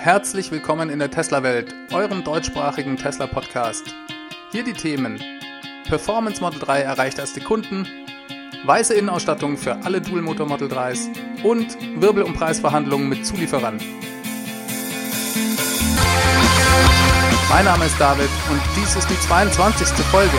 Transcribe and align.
Herzlich 0.00 0.52
willkommen 0.52 0.90
in 0.90 1.00
der 1.00 1.10
Tesla-Welt, 1.10 1.74
eurem 1.92 2.22
deutschsprachigen 2.22 2.96
Tesla-Podcast. 2.96 3.82
Hier 4.52 4.62
die 4.62 4.72
Themen: 4.72 5.20
Performance 5.88 6.40
Model 6.40 6.60
3 6.60 6.82
erreicht 6.82 7.18
erste 7.18 7.40
Kunden, 7.40 7.84
weiße 8.64 8.94
Innenausstattung 8.94 9.56
für 9.56 9.74
alle 9.84 10.00
Dual-Motor 10.00 10.46
Model 10.46 10.68
3s 10.68 11.08
und 11.42 11.76
Wirbel- 12.00 12.22
und 12.22 12.34
Preisverhandlungen 12.34 13.08
mit 13.08 13.26
Zulieferern. 13.26 13.80
Mein 17.50 17.64
Name 17.64 17.86
ist 17.86 17.98
David 17.98 18.30
und 18.50 18.60
dies 18.76 18.94
ist 18.94 19.10
die 19.10 19.18
22. 19.18 19.88
Folge. 20.12 20.38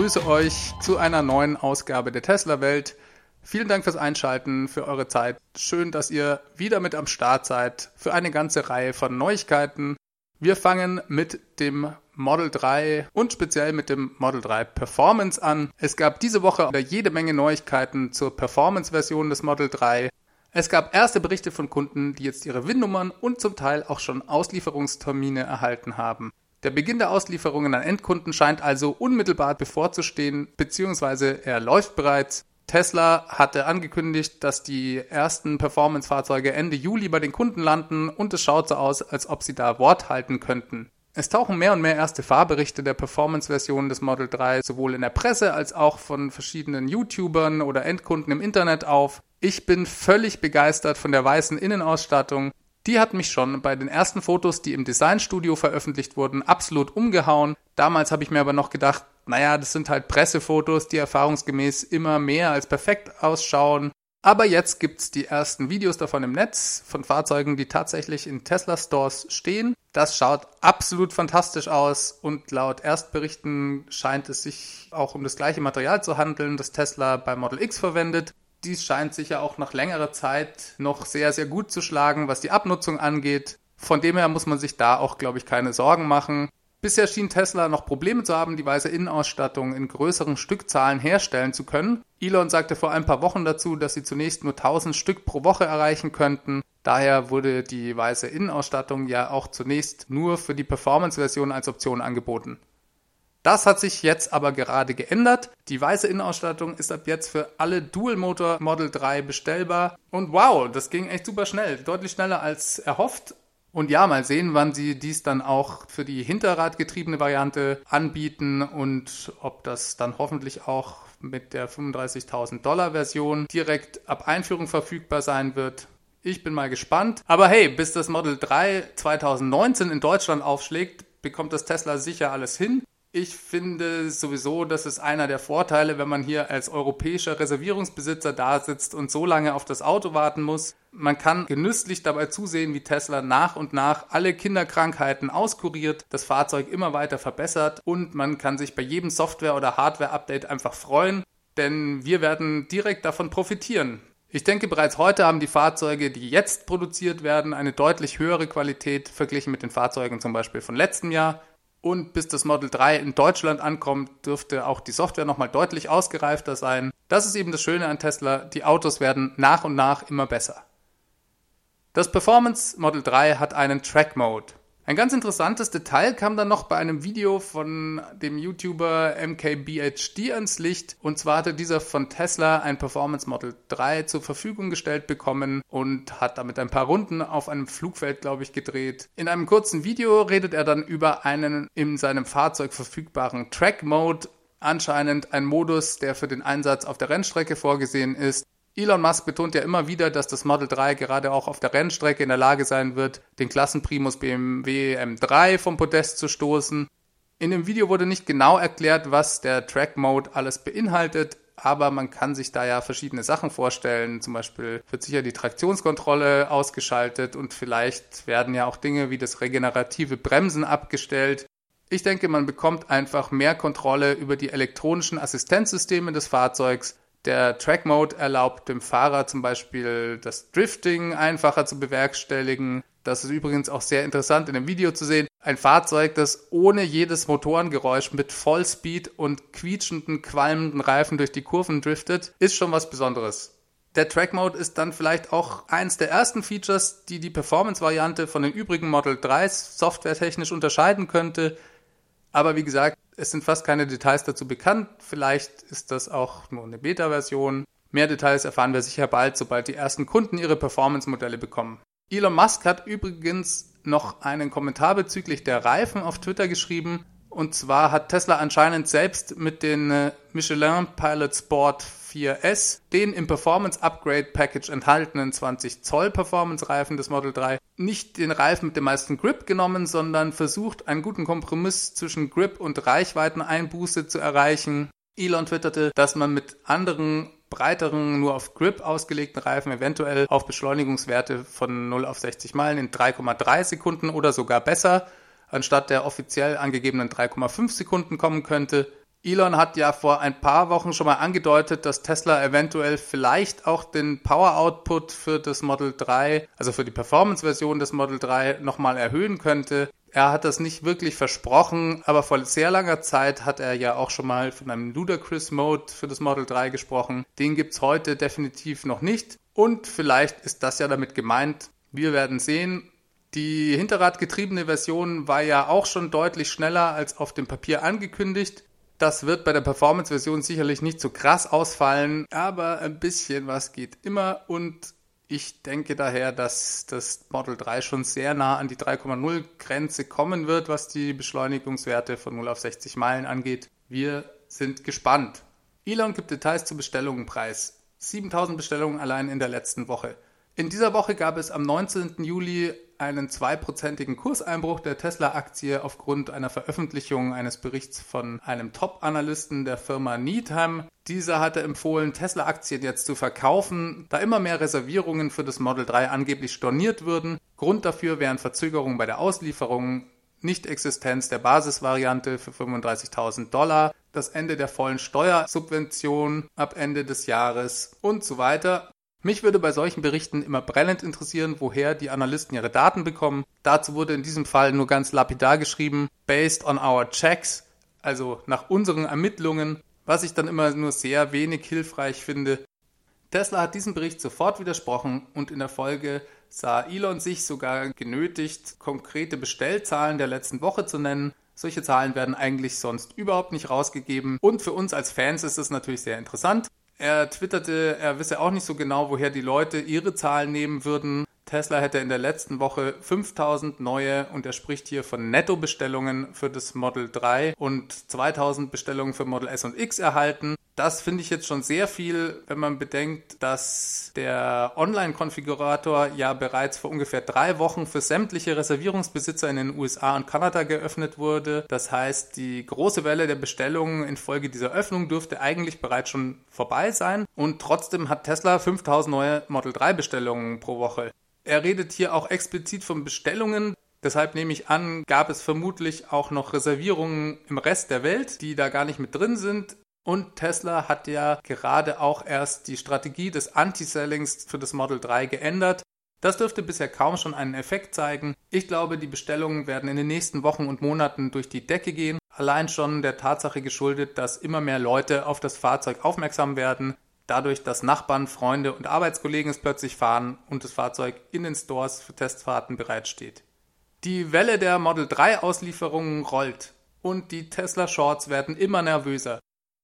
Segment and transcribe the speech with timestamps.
[0.00, 2.96] Begrüße euch zu einer neuen Ausgabe der Tesla Welt.
[3.42, 5.36] Vielen Dank fürs Einschalten, für eure Zeit.
[5.54, 9.98] Schön, dass ihr wieder mit am Start seid für eine ganze Reihe von Neuigkeiten.
[10.38, 15.70] Wir fangen mit dem Model 3 und speziell mit dem Model 3 Performance an.
[15.76, 20.08] Es gab diese Woche jede Menge Neuigkeiten zur Performance-Version des Model 3.
[20.50, 24.26] Es gab erste Berichte von Kunden, die jetzt ihre WIN-Nummern und zum Teil auch schon
[24.26, 26.32] Auslieferungstermine erhalten haben.
[26.62, 32.44] Der Beginn der Auslieferungen an Endkunden scheint also unmittelbar bevorzustehen, beziehungsweise er läuft bereits.
[32.66, 38.42] Tesla hatte angekündigt, dass die ersten Performance-Fahrzeuge Ende Juli bei den Kunden landen und es
[38.42, 40.90] schaut so aus, als ob sie da Wort halten könnten.
[41.14, 45.08] Es tauchen mehr und mehr erste Fahrberichte der Performance-Version des Model 3 sowohl in der
[45.08, 49.20] Presse als auch von verschiedenen YouTubern oder Endkunden im Internet auf.
[49.40, 52.52] Ich bin völlig begeistert von der weißen Innenausstattung.
[52.86, 57.56] Die hat mich schon bei den ersten Fotos, die im Designstudio veröffentlicht wurden, absolut umgehauen.
[57.76, 62.18] Damals habe ich mir aber noch gedacht, naja, das sind halt Pressefotos, die erfahrungsgemäß immer
[62.18, 63.92] mehr als perfekt ausschauen.
[64.22, 68.76] Aber jetzt gibt's die ersten Videos davon im Netz von Fahrzeugen, die tatsächlich in Tesla
[68.76, 69.74] Stores stehen.
[69.92, 75.62] Das schaut absolut fantastisch aus und laut Erstberichten scheint es sich auch um das gleiche
[75.62, 79.72] Material zu handeln, das Tesla bei Model X verwendet dies scheint sich ja auch nach
[79.72, 83.58] längerer Zeit noch sehr, sehr gut zu schlagen, was die Abnutzung angeht.
[83.76, 86.50] Von dem her muss man sich da auch, glaube ich, keine Sorgen machen.
[86.82, 91.64] Bisher schien Tesla noch Probleme zu haben, die weiße Innenausstattung in größeren Stückzahlen herstellen zu
[91.64, 92.02] können.
[92.20, 95.64] Elon sagte vor ein paar Wochen dazu, dass sie zunächst nur 1000 Stück pro Woche
[95.64, 96.62] erreichen könnten.
[96.82, 102.58] Daher wurde die weiße Innenausstattung ja auch zunächst nur für die Performance-Version als Option angeboten.
[103.42, 105.50] Das hat sich jetzt aber gerade geändert.
[105.68, 109.98] Die weiße Innenausstattung ist ab jetzt für alle Dual-Motor Model 3 bestellbar.
[110.10, 111.78] Und wow, das ging echt super schnell.
[111.78, 113.34] Deutlich schneller als erhofft.
[113.72, 119.32] Und ja, mal sehen, wann sie dies dann auch für die hinterradgetriebene Variante anbieten und
[119.40, 125.54] ob das dann hoffentlich auch mit der 35.000 Dollar Version direkt ab Einführung verfügbar sein
[125.54, 125.86] wird.
[126.22, 127.22] Ich bin mal gespannt.
[127.26, 132.58] Aber hey, bis das Model 3 2019 in Deutschland aufschlägt, bekommt das Tesla sicher alles
[132.58, 132.82] hin.
[133.12, 138.60] Ich finde sowieso, das ist einer der Vorteile, wenn man hier als europäischer Reservierungsbesitzer da
[138.60, 140.76] sitzt und so lange auf das Auto warten muss.
[140.92, 146.68] Man kann genüsslich dabei zusehen, wie Tesla nach und nach alle Kinderkrankheiten auskuriert, das Fahrzeug
[146.70, 151.24] immer weiter verbessert und man kann sich bei jedem Software- oder Hardware-Update einfach freuen,
[151.56, 154.00] denn wir werden direkt davon profitieren.
[154.28, 159.08] Ich denke, bereits heute haben die Fahrzeuge, die jetzt produziert werden, eine deutlich höhere Qualität
[159.08, 161.42] verglichen mit den Fahrzeugen zum Beispiel von letztem Jahr.
[161.82, 166.54] Und bis das Model 3 in Deutschland ankommt, dürfte auch die Software nochmal deutlich ausgereifter
[166.54, 166.90] sein.
[167.08, 168.38] Das ist eben das Schöne an Tesla.
[168.38, 170.64] Die Autos werden nach und nach immer besser.
[171.92, 174.52] Das Performance Model 3 hat einen Track Mode.
[174.90, 180.58] Ein ganz interessantes Detail kam dann noch bei einem Video von dem YouTuber MKBHD ans
[180.58, 180.96] Licht.
[181.00, 186.20] Und zwar hatte dieser von Tesla ein Performance Model 3 zur Verfügung gestellt bekommen und
[186.20, 189.08] hat damit ein paar Runden auf einem Flugfeld, glaube ich, gedreht.
[189.14, 194.28] In einem kurzen Video redet er dann über einen in seinem Fahrzeug verfügbaren Track Mode
[194.58, 198.44] anscheinend ein Modus, der für den Einsatz auf der Rennstrecke vorgesehen ist.
[198.76, 202.22] Elon Musk betont ja immer wieder, dass das Model 3 gerade auch auf der Rennstrecke
[202.22, 206.88] in der Lage sein wird, den Klassenprimus BMW M3 vom Podest zu stoßen.
[207.40, 212.10] In dem Video wurde nicht genau erklärt, was der Track Mode alles beinhaltet, aber man
[212.10, 214.20] kann sich da ja verschiedene Sachen vorstellen.
[214.20, 219.40] Zum Beispiel wird sicher die Traktionskontrolle ausgeschaltet und vielleicht werden ja auch Dinge wie das
[219.40, 221.46] regenerative Bremsen abgestellt.
[221.88, 227.84] Ich denke, man bekommt einfach mehr Kontrolle über die elektronischen Assistenzsysteme des Fahrzeugs der Track
[227.84, 232.82] Mode erlaubt dem Fahrer zum Beispiel das Drifting einfacher zu bewerkstelligen.
[233.04, 235.26] Das ist übrigens auch sehr interessant in dem Video zu sehen.
[235.40, 241.80] Ein Fahrzeug, das ohne jedes Motorengeräusch mit Vollspeed und quietschenden, qualmenden Reifen durch die Kurven
[241.80, 243.54] driftet, ist schon was Besonderes.
[243.96, 248.42] Der Track Mode ist dann vielleicht auch eins der ersten Features, die die Performance-Variante von
[248.42, 251.56] den übrigen Model 3s softwaretechnisch unterscheiden könnte.
[252.32, 254.88] Aber wie gesagt, es sind fast keine Details dazu bekannt.
[254.98, 257.64] Vielleicht ist das auch nur eine Beta-Version.
[257.90, 261.82] Mehr Details erfahren wir sicher bald, sobald die ersten Kunden ihre Performance-Modelle bekommen.
[262.10, 267.04] Elon Musk hat übrigens noch einen Kommentar bezüglich der Reifen auf Twitter geschrieben.
[267.30, 273.28] Und zwar hat Tesla anscheinend selbst mit den äh, Michelin Pilot Sport 4S den im
[273.28, 278.76] Performance Upgrade Package enthaltenen 20 Zoll Performance Reifen des Model 3 nicht den Reifen mit
[278.76, 284.90] dem meisten Grip genommen, sondern versucht einen guten Kompromiss zwischen Grip und Reichweiteneinbuße zu erreichen.
[285.16, 291.44] Elon twitterte, dass man mit anderen breiteren, nur auf Grip ausgelegten Reifen eventuell auf Beschleunigungswerte
[291.44, 295.06] von 0 auf 60 Meilen in 3,3 Sekunden oder sogar besser
[295.50, 298.90] anstatt der offiziell angegebenen 3,5 Sekunden kommen könnte.
[299.22, 303.84] Elon hat ja vor ein paar Wochen schon mal angedeutet, dass Tesla eventuell vielleicht auch
[303.84, 308.96] den Power Output für das Model 3, also für die Performance-Version des Model 3 nochmal
[308.96, 309.90] erhöhen könnte.
[310.12, 314.10] Er hat das nicht wirklich versprochen, aber vor sehr langer Zeit hat er ja auch
[314.10, 317.24] schon mal von einem Ludacris Mode für das Model 3 gesprochen.
[317.38, 319.38] Den gibt's heute definitiv noch nicht.
[319.52, 321.70] Und vielleicht ist das ja damit gemeint.
[321.92, 322.90] Wir werden sehen.
[323.34, 328.64] Die hinterradgetriebene Version war ja auch schon deutlich schneller als auf dem Papier angekündigt.
[328.98, 333.98] Das wird bei der Performance-Version sicherlich nicht so krass ausfallen, aber ein bisschen was geht
[334.02, 334.94] immer und
[335.26, 340.48] ich denke daher, dass das Model 3 schon sehr nah an die 3,0 Grenze kommen
[340.48, 343.70] wird, was die Beschleunigungswerte von 0 auf 60 Meilen angeht.
[343.88, 345.42] Wir sind gespannt.
[345.86, 347.78] Elon gibt Details zu Bestellungen preis.
[347.98, 350.16] 7000 Bestellungen allein in der letzten Woche.
[350.60, 352.16] In dieser Woche gab es am 19.
[352.22, 359.78] Juli einen zweiprozentigen Kurseinbruch der Tesla-Aktie aufgrund einer Veröffentlichung eines Berichts von einem Top-Analysten der
[359.78, 360.86] Firma Needham.
[361.08, 366.10] Dieser hatte empfohlen, Tesla-Aktien jetzt zu verkaufen, da immer mehr Reservierungen für das Model 3
[366.10, 367.38] angeblich storniert würden.
[367.56, 370.10] Grund dafür wären Verzögerungen bei der Auslieferung,
[370.42, 377.96] Nicht-Existenz der Basisvariante für 35.000 Dollar, das Ende der vollen Steuersubvention ab Ende des Jahres
[378.02, 378.92] und so weiter.
[379.22, 383.44] Mich würde bei solchen Berichten immer brennend interessieren, woher die Analysten ihre Daten bekommen.
[383.62, 387.64] Dazu wurde in diesem Fall nur ganz lapidar geschrieben, based on our checks,
[388.00, 392.64] also nach unseren Ermittlungen, was ich dann immer nur sehr wenig hilfreich finde.
[393.30, 398.78] Tesla hat diesem Bericht sofort widersprochen und in der Folge sah Elon sich sogar genötigt,
[398.78, 401.34] konkrete Bestellzahlen der letzten Woche zu nennen.
[401.54, 404.38] Solche Zahlen werden eigentlich sonst überhaupt nicht rausgegeben.
[404.40, 406.68] Und für uns als Fans ist es natürlich sehr interessant.
[407.00, 411.24] Er twitterte, er wisse auch nicht so genau, woher die Leute ihre Zahlen nehmen würden.
[411.50, 416.48] Tesla hätte in der letzten Woche 5000 neue, und er spricht hier von Nettobestellungen für
[416.48, 420.54] das Model 3 und 2000 Bestellungen für Model S und X erhalten.
[420.76, 426.78] Das finde ich jetzt schon sehr viel, wenn man bedenkt, dass der Online-Konfigurator ja bereits
[426.78, 431.64] vor ungefähr drei Wochen für sämtliche Reservierungsbesitzer in den USA und Kanada geöffnet wurde.
[431.68, 436.92] Das heißt, die große Welle der Bestellungen infolge dieser Öffnung dürfte eigentlich bereits schon vorbei
[436.92, 437.26] sein.
[437.34, 441.10] Und trotzdem hat Tesla 5000 neue Model 3 Bestellungen pro Woche.
[441.50, 443.74] Er redet hier auch explizit von Bestellungen.
[444.04, 448.54] Deshalb nehme ich an, gab es vermutlich auch noch Reservierungen im Rest der Welt, die
[448.54, 449.76] da gar nicht mit drin sind.
[450.04, 455.26] Und Tesla hat ja gerade auch erst die Strategie des Anti-Sellings für das Model 3
[455.26, 455.82] geändert.
[456.20, 458.36] Das dürfte bisher kaum schon einen Effekt zeigen.
[458.50, 462.20] Ich glaube, die Bestellungen werden in den nächsten Wochen und Monaten durch die Decke gehen.
[462.32, 466.96] Allein schon der Tatsache geschuldet, dass immer mehr Leute auf das Fahrzeug aufmerksam werden.
[467.30, 472.02] Dadurch, dass Nachbarn, Freunde und Arbeitskollegen es plötzlich fahren und das Fahrzeug in den Stores
[472.02, 473.44] für Testfahrten bereitsteht.
[474.02, 479.38] Die Welle der Model 3 Auslieferungen rollt und die Tesla Shorts werden immer nervöser.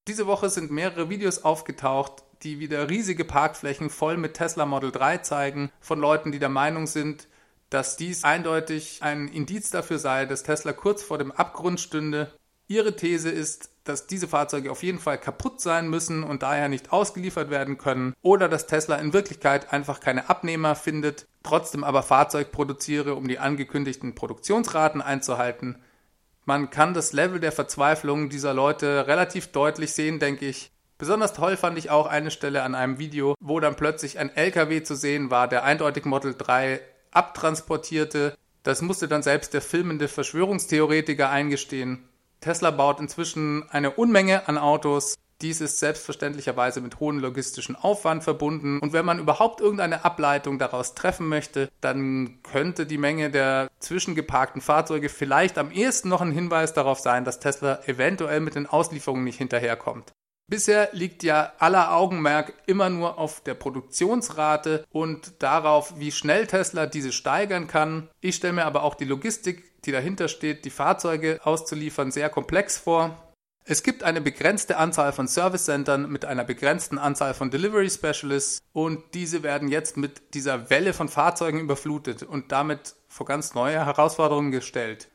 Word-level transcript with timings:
Diese 0.09 0.27
Woche 0.27 0.51
sind 0.51 0.73
mehrere 0.73 1.09
Videos 1.09 1.45
aufgetaucht, 1.45 2.25
die 2.43 2.59
wieder 2.59 2.91
riesige 2.91 3.25
Parkflächen 3.25 3.91
voll 3.91 4.17
mit 4.17 4.35
Tesla 4.35 4.67
Model 4.67 4.91
3 4.91 5.19
zeigen, 5.19 5.71
von 5.79 6.01
Leuten, 6.01 6.33
die 6.33 6.41
der 6.41 6.49
Meinung 6.49 6.89
sind, 6.89 7.29
dass 7.71 7.97
dies 7.97 8.25
eindeutig 8.25 9.05
ein 9.05 9.29
Indiz 9.29 9.71
dafür 9.71 10.01
sei, 10.01 10.27
dass 10.27 10.43
Tesla 10.43 10.73
kurz 10.73 11.05
vor 11.05 11.19
dem 11.19 11.31
Abgrund 11.31 11.79
stünde. 11.79 12.33
Ihre 12.69 12.97
These 12.97 13.31
ist, 13.31 13.71
dass 13.85 14.09
diese 14.09 14.27
Fahrzeuge 14.27 14.73
auf 14.73 14.83
jeden 14.83 14.99
Fall 14.99 15.19
kaputt 15.19 15.61
sein 15.61 15.89
müssen 15.89 16.25
und 16.25 16.43
daher 16.43 16.69
nicht 16.69 16.93
ausgeliefert 16.93 17.49
werden 17.49 17.79
können 17.79 18.15
oder 18.23 18.49
dass 18.49 18.67
Tesla 18.67 18.97
in 18.97 19.13
Wirklichkeit 19.13 19.73
einfach 19.73 20.01
keine 20.01 20.29
Abnehmer 20.29 20.75
findet, 20.75 21.27
trotzdem 21.45 21.85
aber 21.85 22.03
Fahrzeug 22.03 22.51
produziere, 22.51 23.15
um 23.15 23.29
die 23.29 23.39
angekündigten 23.39 24.17
Produktionsraten 24.17 25.01
einzuhalten. 25.01 25.77
Man 26.45 26.71
kann 26.71 26.95
das 26.95 27.13
Level 27.13 27.39
der 27.39 27.53
Verzweiflung 27.53 28.29
dieser 28.29 28.55
Leute 28.55 29.07
relativ 29.07 29.49
deutlich 29.49 29.93
sehen, 29.93 30.19
denke 30.19 30.47
ich. 30.47 30.73
Besonders 30.99 31.35
toll 31.35 31.57
fand 31.57 31.79
ich 31.79 31.91
auch 31.91 32.07
eine 32.07 32.31
Stelle 32.31 32.63
an 32.63 32.75
einem 32.75 32.99
Video, 32.99 33.35
wo 33.41 33.61
dann 33.61 33.77
plötzlich 33.77 34.19
ein 34.19 34.35
LKW 34.35 34.83
zu 34.83 34.95
sehen 34.95 35.31
war, 35.31 35.47
der 35.47 35.63
eindeutig 35.65 36.05
Model 36.05 36.35
3 36.37 36.81
abtransportierte. 37.11 38.37
Das 38.63 38.83
musste 38.83 39.07
dann 39.07 39.23
selbst 39.23 39.55
der 39.55 39.61
filmende 39.61 40.09
Verschwörungstheoretiker 40.09 41.31
eingestehen. 41.31 42.09
Tesla 42.47 42.71
baut 42.71 43.01
inzwischen 43.01 43.69
eine 43.71 43.91
Unmenge 43.91 44.47
an 44.47 44.57
Autos, 44.57 45.17
dies 45.43 45.61
ist 45.61 45.81
selbstverständlicherweise 45.81 46.81
mit 46.81 47.01
hohem 47.01 47.19
logistischen 47.19 47.75
Aufwand 47.75 48.23
verbunden 48.23 48.79
und 48.79 48.93
wenn 48.93 49.05
man 49.05 49.19
überhaupt 49.19 49.61
irgendeine 49.61 50.05
Ableitung 50.05 50.61
daraus 50.61 50.95
treffen 50.95 51.27
möchte, 51.27 51.69
dann 51.81 52.39
könnte 52.45 52.87
die 52.87 52.99
Menge 52.99 53.33
der 53.33 53.67
zwischengeparkten 53.81 54.63
Fahrzeuge 54.63 55.09
vielleicht 55.09 55.59
am 55.59 55.73
ehesten 55.73 56.09
noch 56.09 56.21
ein 56.21 56.31
Hinweis 56.31 56.73
darauf 56.73 57.01
sein, 57.01 57.25
dass 57.25 57.41
Tesla 57.41 57.81
eventuell 57.87 58.39
mit 58.39 58.55
den 58.55 58.69
Auslieferungen 58.69 59.25
nicht 59.25 59.39
hinterherkommt. 59.39 60.13
Bisher 60.49 60.91
liegt 60.93 61.25
ja 61.25 61.53
aller 61.59 61.93
Augenmerk 61.97 62.55
immer 62.67 62.89
nur 62.89 63.19
auf 63.19 63.41
der 63.41 63.55
Produktionsrate 63.55 64.85
und 64.91 65.43
darauf, 65.43 65.99
wie 65.99 66.13
schnell 66.13 66.47
Tesla 66.47 66.87
diese 66.87 67.11
steigern 67.11 67.67
kann. 67.67 68.09
Ich 68.21 68.37
stelle 68.37 68.53
mir 68.53 68.65
aber 68.67 68.85
auch 68.85 68.95
die 68.95 69.05
Logistik, 69.05 69.76
die 69.87 69.93
dahinter 69.93 70.29
steht, 70.29 70.65
die 70.65 70.71
Fahrzeuge 70.71 71.41
auszuliefern, 71.45 72.11
sehr 72.11 72.29
komplex 72.29 72.77
vor. 72.77 73.23
Es 73.65 73.83
gibt 73.83 74.05
eine 74.05 74.21
begrenzte 74.21 74.77
Anzahl 74.77 75.13
von 75.13 75.27
Service 75.27 75.65
Centern 75.65 76.11
mit 76.11 76.25
einer 76.25 76.45
begrenzten 76.45 76.99
Anzahl 76.99 77.35
von 77.35 77.51
Delivery 77.51 77.91
Specialists 77.91 78.61
und 78.73 79.03
diese 79.15 79.43
werden 79.43 79.69
jetzt 79.69 79.97
mit 79.97 80.35
dieser 80.35 80.71
Welle 80.71 80.93
von 80.93 81.09
Fahrzeugen 81.09 81.59
überflutet 81.59 82.23
und 82.23 82.53
damit 82.53 82.95
vor 83.09 83.27
ganz 83.27 83.55
neue 83.55 83.85
Herausforderungen 83.85 84.53
gestellt. 84.53 85.09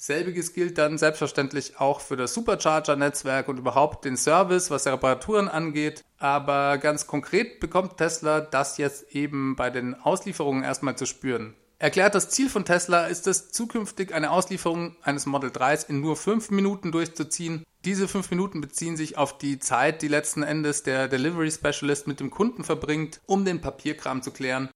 Selbiges 0.00 0.54
gilt 0.54 0.78
dann 0.78 0.96
selbstverständlich 0.96 1.80
auch 1.80 2.00
für 2.00 2.16
das 2.16 2.32
Supercharger-Netzwerk 2.32 3.48
und 3.48 3.58
überhaupt 3.58 4.04
den 4.04 4.16
Service, 4.16 4.70
was 4.70 4.86
Reparaturen 4.86 5.48
angeht. 5.48 6.04
Aber 6.18 6.78
ganz 6.78 7.08
konkret 7.08 7.58
bekommt 7.58 7.96
Tesla 7.96 8.40
das 8.40 8.78
jetzt 8.78 9.12
eben 9.12 9.56
bei 9.56 9.70
den 9.70 9.94
Auslieferungen 9.94 10.62
erstmal 10.62 10.96
zu 10.96 11.04
spüren. 11.04 11.56
Erklärt 11.80 12.14
das 12.14 12.28
Ziel 12.28 12.50
von 12.50 12.64
Tesla 12.64 13.06
ist 13.06 13.26
es, 13.28 13.52
zukünftig 13.52 14.12
eine 14.12 14.32
Auslieferung 14.32 14.96
eines 15.02 15.26
Model 15.26 15.50
3s 15.50 15.88
in 15.88 16.00
nur 16.00 16.16
fünf 16.16 16.50
Minuten 16.50 16.90
durchzuziehen. 16.90 17.64
Diese 17.84 18.08
fünf 18.08 18.30
Minuten 18.30 18.60
beziehen 18.60 18.96
sich 18.96 19.16
auf 19.16 19.38
die 19.38 19.60
Zeit, 19.60 20.02
die 20.02 20.08
letzten 20.08 20.42
Endes 20.42 20.82
der 20.82 21.06
Delivery 21.06 21.50
Specialist 21.50 22.08
mit 22.08 22.18
dem 22.18 22.30
Kunden 22.30 22.64
verbringt, 22.64 23.20
um 23.26 23.44
den 23.44 23.60
Papierkram 23.60 24.22
zu 24.22 24.32
klären 24.32 24.70